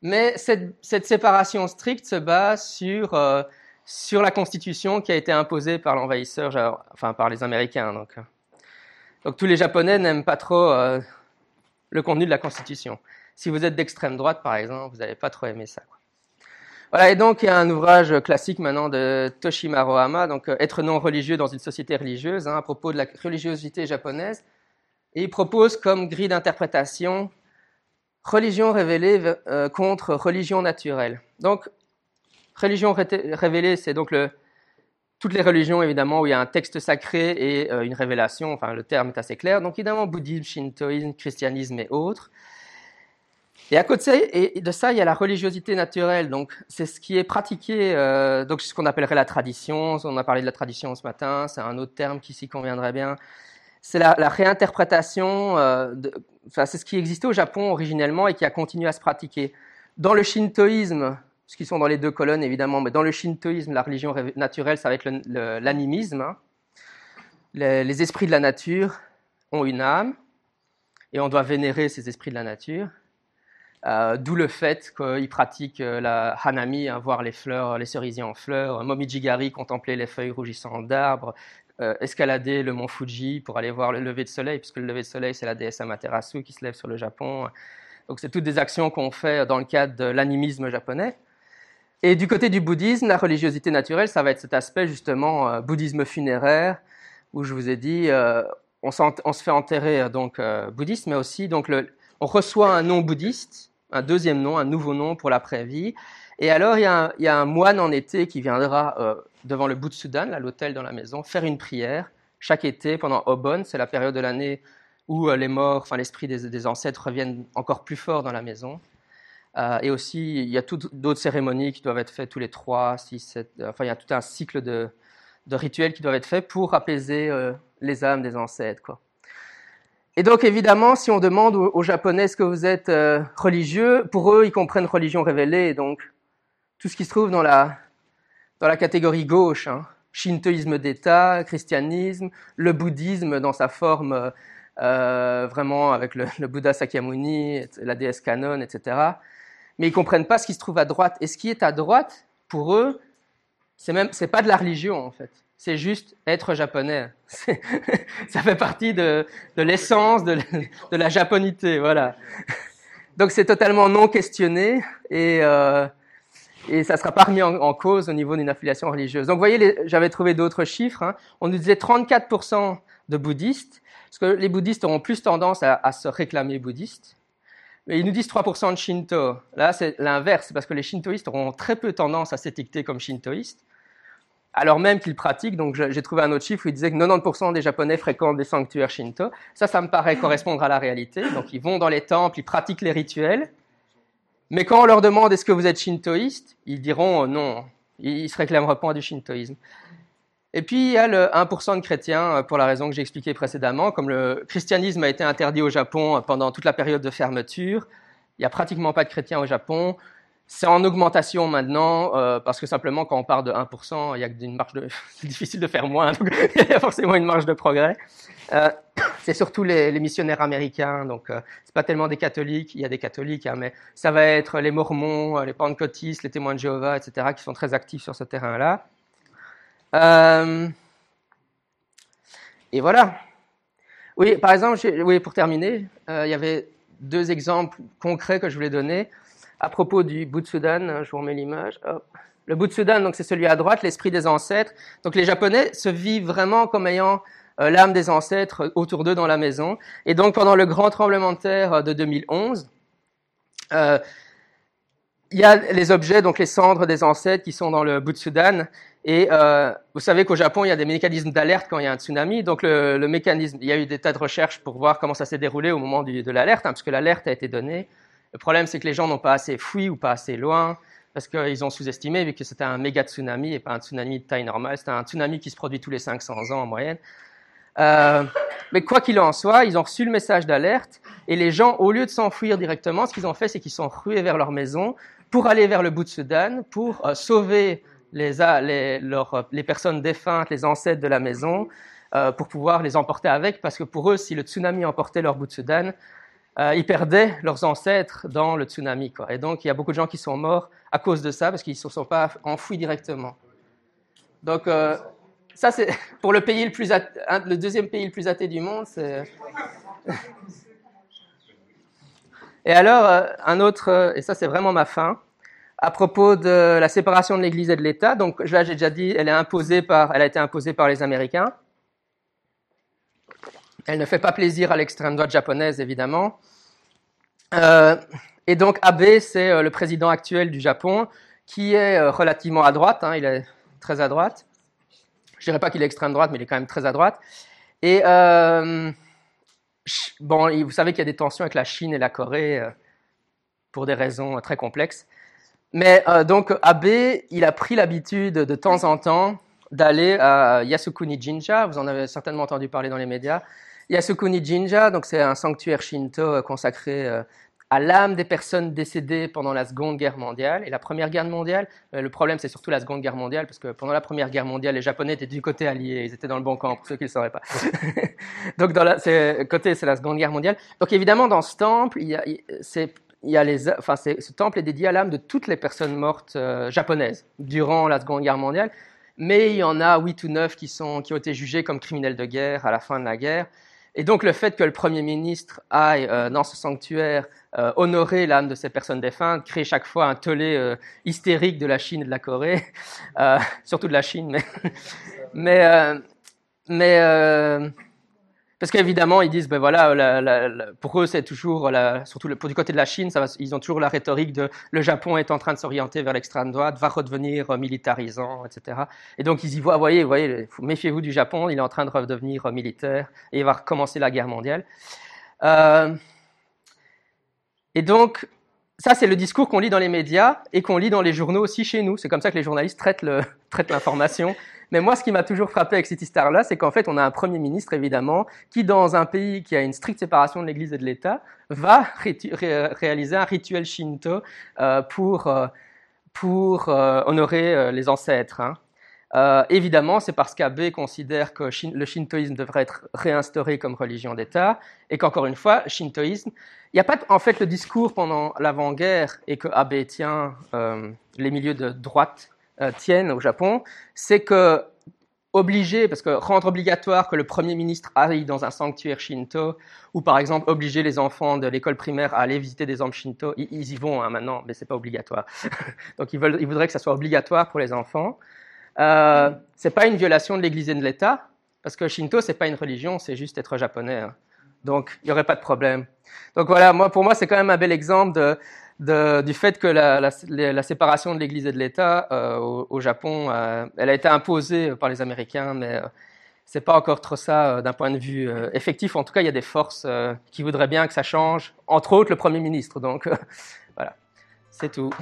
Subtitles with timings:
[0.00, 3.42] mais cette, cette, séparation stricte se base sur, euh,
[3.84, 7.92] sur la constitution qui a été imposée par l'envahisseur, enfin par les Américains.
[7.92, 8.16] Donc,
[9.24, 11.00] donc tous les Japonais n'aiment pas trop euh,
[11.90, 12.98] le contenu de la constitution.
[13.34, 15.82] Si vous êtes d'extrême droite, par exemple, vous n'allez pas trop aimer ça.
[16.90, 20.56] Voilà, et donc il y a un ouvrage classique maintenant de Toshima Rohama, donc euh,
[20.60, 24.44] Être non religieux dans une société religieuse, hein, à propos de la religiosité japonaise.
[25.14, 27.30] Et il propose comme grille d'interprétation
[28.24, 31.20] religion révélée euh, contre religion naturelle.
[31.40, 31.68] Donc,
[32.54, 34.14] religion révélée, c'est donc
[35.18, 38.52] toutes les religions, évidemment, où il y a un texte sacré et euh, une révélation,
[38.52, 39.60] enfin le terme est assez clair.
[39.60, 42.30] Donc, évidemment, bouddhisme, shintoïsme, christianisme et autres.
[43.72, 46.28] Et à côté de ça, il y a la religiosité naturelle.
[46.28, 49.96] Donc, c'est ce qui est pratiqué, euh, donc ce qu'on appellerait la tradition.
[50.04, 52.92] On a parlé de la tradition ce matin, c'est un autre terme qui s'y conviendrait
[52.92, 53.16] bien.
[53.80, 55.94] C'est la, réinterprétation, euh,
[56.50, 59.54] c'est ce qui existait au Japon originellement et qui a continué à se pratiquer.
[59.96, 63.72] Dans le shintoïsme, ce qui sont dans les deux colonnes évidemment, mais dans le shintoïsme,
[63.72, 66.20] la religion naturelle, ça va être l'animisme.
[66.20, 66.36] Hein.
[67.54, 69.00] Les esprits de la nature
[69.50, 70.12] ont une âme
[71.14, 72.88] et on doit vénérer ces esprits de la nature.
[73.84, 78.22] Euh, d'où le fait qu'il pratique euh, la hanami, hein, voir les fleurs, les cerisiers
[78.22, 81.34] en fleurs, momijigari, contempler les feuilles rougissantes d'arbres,
[81.80, 85.00] euh, escalader le mont Fuji pour aller voir le lever de soleil, puisque le lever
[85.00, 87.48] de soleil, c'est la déesse Amaterasu qui se lève sur le Japon.
[88.08, 91.16] Donc, c'est toutes des actions qu'on fait dans le cadre de l'animisme japonais.
[92.04, 96.04] Et du côté du bouddhisme, la religiosité naturelle, ça va être cet aspect justement bouddhisme
[96.04, 96.80] funéraire,
[97.32, 98.10] où je vous ai dit,
[98.82, 100.40] on, se fait enterrer donc
[100.72, 101.70] bouddhiste, mais aussi donc
[102.20, 105.94] on reçoit un nom bouddhiste un deuxième nom, un nouveau nom pour l'après-vie.
[106.38, 110.38] Et alors, il y, a un, moine en été qui viendra euh, devant le Butsudan,
[110.40, 114.18] l'hôtel dans la maison, faire une prière chaque été pendant Obon, c'est la période de
[114.18, 114.62] l'année
[115.06, 118.80] où euh, les morts, enfin l'esprit des, ancêtres reviennent encore plus fort dans la maison.
[119.56, 122.98] Euh, et aussi, il y a d'autres cérémonies qui doivent être faites tous les trois,
[122.98, 123.52] six, sept.
[123.62, 124.88] Enfin, il y a tout un cycle de,
[125.46, 127.30] de rituels qui doivent être faits pour apaiser
[127.80, 128.82] les âmes des ancêtres.
[128.82, 129.00] Quoi.
[130.16, 134.34] Et donc évidemment, si on demande aux, Japonais est-ce que vous êtes euh, religieux, pour
[134.34, 136.02] eux, ils comprennent religion révélée, donc
[136.78, 137.78] tout ce qui se trouve dans la,
[138.60, 144.32] dans la catégorie gauche, hein, shintoïsme d'État, christianisme, le bouddhisme dans sa forme
[144.80, 148.96] euh, vraiment avec le, le, Bouddha Sakyamuni, la déesse Canon, etc.
[149.78, 151.16] Mais ils comprennent pas ce qui se trouve à droite.
[151.22, 153.00] Et ce qui est à droite, pour eux,
[153.78, 155.30] c'est même c'est pas de la religion en fait
[155.64, 157.12] c'est juste être japonais.
[157.28, 159.24] ça fait partie de,
[159.56, 160.36] l'essence de,
[160.90, 162.16] la japonité, voilà.
[163.16, 165.86] Donc c'est totalement non questionné et, euh,
[166.82, 169.28] ça ne sera pas remis en, cause au niveau d'une affiliation religieuse.
[169.28, 171.04] Donc vous voyez, j'avais trouvé d'autres chiffres.
[171.04, 171.14] Hein.
[171.40, 175.92] On nous disait 34% de bouddhistes, parce que les bouddhistes auront plus tendance à, à
[175.92, 177.16] se réclamer bouddhistes.
[177.86, 179.36] Mais ils nous disent 3% de Shinto.
[179.54, 183.64] Là, c'est l'inverse, parce que les shintoïstes auront très peu tendance à s'étiqueter comme shintoïstes,
[184.54, 185.56] alors même qu'ils pratiquent.
[185.56, 188.44] Donc, j'ai trouvé un autre chiffre où il disait que 90% des Japonais fréquentent des
[188.44, 189.30] sanctuaires Shinto.
[189.54, 191.22] Ça, ça me paraît correspondre à la réalité.
[191.30, 193.50] Donc, ils vont dans les temples, ils pratiquent les rituels.
[194.50, 197.64] Mais quand on leur demande est-ce que vous êtes shintoïste, ils diront non.
[197.98, 199.56] Ils se réclameront pas du shintoïsme.
[200.54, 203.00] Et puis, il y a le 1% de chrétiens, euh, pour la raison que j'ai
[203.00, 203.90] expliquée précédemment.
[203.90, 207.88] Comme le christianisme a été interdit au Japon euh, pendant toute la période de fermeture,
[208.38, 209.96] il n'y a pratiquement pas de chrétiens au Japon.
[210.54, 214.24] C'est en augmentation maintenant, euh, parce que simplement, quand on part de 1%, il y
[214.24, 214.86] a une marge de...
[215.16, 217.96] c'est difficile de faire moins, donc il y a forcément une marge de progrès.
[218.52, 218.68] Euh,
[219.22, 222.90] c'est surtout les, missionnaires américains, donc euh, c'est pas tellement des catholiques, il y a
[222.90, 226.98] des catholiques, hein, mais ça va être les mormons, les pentecôtistes, les témoins de Jéhovah,
[226.98, 228.86] etc., qui sont très actifs sur ce terrain-là.
[229.94, 230.68] Euh,
[232.72, 233.14] et voilà.
[234.18, 236.68] Oui, par exemple, oui, pour terminer, euh, il y avait
[237.00, 239.08] deux exemples concrets que je voulais donner
[239.62, 241.04] à propos du Butsudan.
[241.04, 241.80] Je vous remets l'image.
[242.46, 244.72] Le Butsudan, donc c'est celui à droite, l'esprit des ancêtres.
[245.04, 247.22] Donc les Japonais se vivent vraiment comme ayant
[247.60, 249.78] euh, l'âme des ancêtres autour d'eux dans la maison.
[250.04, 252.68] Et donc pendant le grand tremblement de terre de 2011,
[253.72, 253.98] euh,
[255.30, 258.66] il y a les objets, donc les cendres des ancêtres qui sont dans le Butsudan.
[259.04, 261.86] Et euh, vous savez qu'au Japon, il y a des mécanismes d'alerte quand il y
[261.86, 262.42] a un tsunami.
[262.42, 265.24] Donc le, mécanisme, il y a eu des tas de recherches pour voir comment ça
[265.24, 267.88] s'est déroulé au moment de l'alerte, hein, parce que l'alerte a été donnée.
[268.32, 270.78] Le problème, c'est que les gens n'ont pas assez fui ou pas assez loin,
[271.14, 274.24] parce qu'ils ont sous-estimé, vu que c'était un méga tsunami et pas un tsunami de
[274.24, 274.78] taille normale.
[274.78, 276.96] C'était un tsunami qui se produit tous les 500 ans en moyenne.
[277.78, 278.24] Euh,
[278.72, 281.92] mais quoi qu'il en soit, ils ont reçu le message d'alerte et les gens, au
[281.92, 284.96] lieu de s'enfuir directement, ce qu'ils ont fait, c'est qu'ils sont rués vers leur maison
[285.30, 290.02] pour aller vers le bout de Soudan, pour euh, sauver les, les, leur, les, personnes
[290.02, 291.68] défuntes, les ancêtres de la maison,
[292.14, 295.34] euh, pour pouvoir les emporter avec, parce que pour eux, si le tsunami emportait leur
[295.34, 295.92] bout de Soudan,
[296.58, 299.12] euh, ils perdaient leurs ancêtres dans le tsunami.
[299.30, 301.50] Et donc, il y a beaucoup de gens qui sont morts à cause de ça,
[301.50, 303.36] parce qu'ils ne se sont pas enfouis directement.
[304.42, 304.98] Donc, euh,
[305.54, 305.88] ça, c'est
[306.20, 308.86] pour le pays le plus le deuxième pays le plus athée du monde.
[312.64, 315.18] Et alors, euh, un autre, et ça c'est vraiment ma fin,
[315.78, 318.14] à propos de la séparation de l'Église et de l'État.
[318.14, 321.02] Donc là, j'ai déjà dit, elle est imposée par, elle a été imposée par les
[321.02, 321.52] Américains.
[323.86, 326.38] Elle ne fait pas plaisir à l'extrême droite japonaise, évidemment.
[327.54, 327.96] Euh,
[328.46, 331.08] et donc Abe, c'est euh, le président actuel du Japon,
[331.46, 333.02] qui est relativement à droite.
[333.02, 333.44] Hein, il est
[333.80, 334.46] très à droite.
[335.42, 337.18] Je dirais pas qu'il est extrême droite, mais il est quand même très à droite.
[337.82, 338.92] Et euh,
[340.30, 342.70] vous savez qu'il y a des tensions avec la Chine et la Corée euh,
[343.72, 345.06] pour des raisons très complexes.
[345.72, 346.86] Mais euh, donc Abe,
[347.30, 349.38] il a pris l'habitude de temps en temps
[349.72, 351.66] d'aller à Yasukuni Jinja.
[351.66, 353.42] Vous en avez certainement entendu parler dans les médias.
[353.90, 357.24] Yasukuni Jinja, donc c'est un sanctuaire shinto consacré
[357.72, 361.66] à l'âme des personnes décédées pendant la Seconde Guerre mondiale et la Première Guerre mondiale.
[361.94, 364.44] Euh, le problème, c'est surtout la Seconde Guerre mondiale, parce que pendant la Première Guerre
[364.44, 366.96] mondiale, les Japonais étaient du côté allié, ils étaient dans le bon camp, pour ceux
[366.96, 367.40] qui ne le sauraient pas.
[368.58, 368.84] Donc, dans
[369.48, 370.58] côté, c'est la Seconde Guerre mondiale.
[370.80, 372.14] Donc, évidemment, dans ce temple, il y
[373.38, 377.24] a, les, ce temple est dédié à l'âme de toutes les personnes mortes euh, japonaises
[377.38, 378.70] durant la Seconde Guerre mondiale.
[379.16, 381.80] Mais il y en a huit ou neuf qui, sont, qui ont été jugés comme
[381.80, 383.46] criminels de guerre à la fin de la guerre.
[383.94, 387.26] Et donc le fait que le Premier ministre aille euh, dans ce sanctuaire
[387.58, 391.66] euh, honorer l'âme de ces personnes défuntes crée chaque fois un tollé euh, hystérique de
[391.66, 392.64] la Chine et de la Corée,
[393.64, 394.44] surtout de la Chine, mais
[395.34, 396.00] mais,
[396.68, 397.72] mais
[398.62, 400.22] parce qu'évidemment, ils disent, ben voilà,
[400.80, 401.68] pour eux, c'est toujours,
[402.04, 403.08] surtout pour du côté de la Chine,
[403.40, 406.52] ils ont toujours la rhétorique de le Japon est en train de s'orienter vers l'extrême
[406.52, 408.82] droite, va redevenir militarisant, etc.
[409.18, 411.90] Et donc ils y voient, voyez, voyez, méfiez-vous du Japon, il est en train de
[411.90, 414.64] redevenir militaire et il va recommencer la guerre mondiale.
[415.42, 415.96] Euh,
[417.74, 418.28] et donc,
[418.78, 421.40] ça, c'est le discours qu'on lit dans les médias et qu'on lit dans les journaux
[421.40, 421.96] aussi chez nous.
[421.96, 423.02] C'est comme ça que les journalistes traitent
[423.70, 424.36] l'information.
[424.72, 427.04] Mais moi, ce qui m'a toujours frappé avec cette histoire-là, c'est qu'en fait, on a
[427.04, 430.72] un Premier ministre, évidemment, qui, dans un pays qui a une stricte séparation de l'Église
[430.72, 434.22] et de l'État, va réaliser un rituel shinto
[434.60, 435.46] euh, pour, euh,
[436.14, 438.40] pour euh, honorer les ancêtres.
[438.40, 438.54] Hein.
[439.50, 444.58] Évidemment, c'est parce qu'Abe considère que le shintoïsme devrait être réinstauré comme religion d'État,
[444.88, 446.30] et qu'encore une fois, shintoïsme,
[446.72, 450.34] il n'y a pas en fait le discours pendant l'avant-guerre et que Abe tient,
[451.18, 452.31] les milieux de droite
[452.70, 453.62] tiennent au Japon,
[453.94, 454.64] c'est que
[455.32, 459.56] obliger, parce que rendre obligatoire que le Premier ministre aille dans un sanctuaire shinto,
[459.94, 463.34] ou par exemple obliger les enfants de l'école primaire à aller visiter des temples shinto,
[463.36, 465.24] ils, y vont hein, maintenant, mais c'est pas obligatoire.
[465.98, 468.18] Donc ils, veulent, ils voudraient que ça soit obligatoire pour les enfants.
[468.78, 471.28] Euh, c'est pas une violation de l'Église et de l'État,
[471.62, 474.00] parce que Shinto c'est pas une religion, c'est juste être japonais.
[474.00, 474.14] Hein.
[474.64, 475.86] Donc il n'y aurait pas de problème.
[476.36, 478.38] Donc voilà, moi pour moi c'est quand même un bel exemple de,
[478.82, 483.88] du fait que la, séparation de l'Église et de l'État euh, au, Japon, euh, elle
[483.88, 485.86] a été imposée par les Américains, mais euh,
[486.44, 488.96] c'est pas encore trop ça d'un point de vue effectif.
[488.96, 489.86] En tout cas, il y a des forces
[490.30, 492.80] qui voudraient bien que ça change, entre autres le Premier ministre.
[492.80, 493.08] Donc
[493.76, 493.96] voilà,
[494.50, 494.92] c'est tout.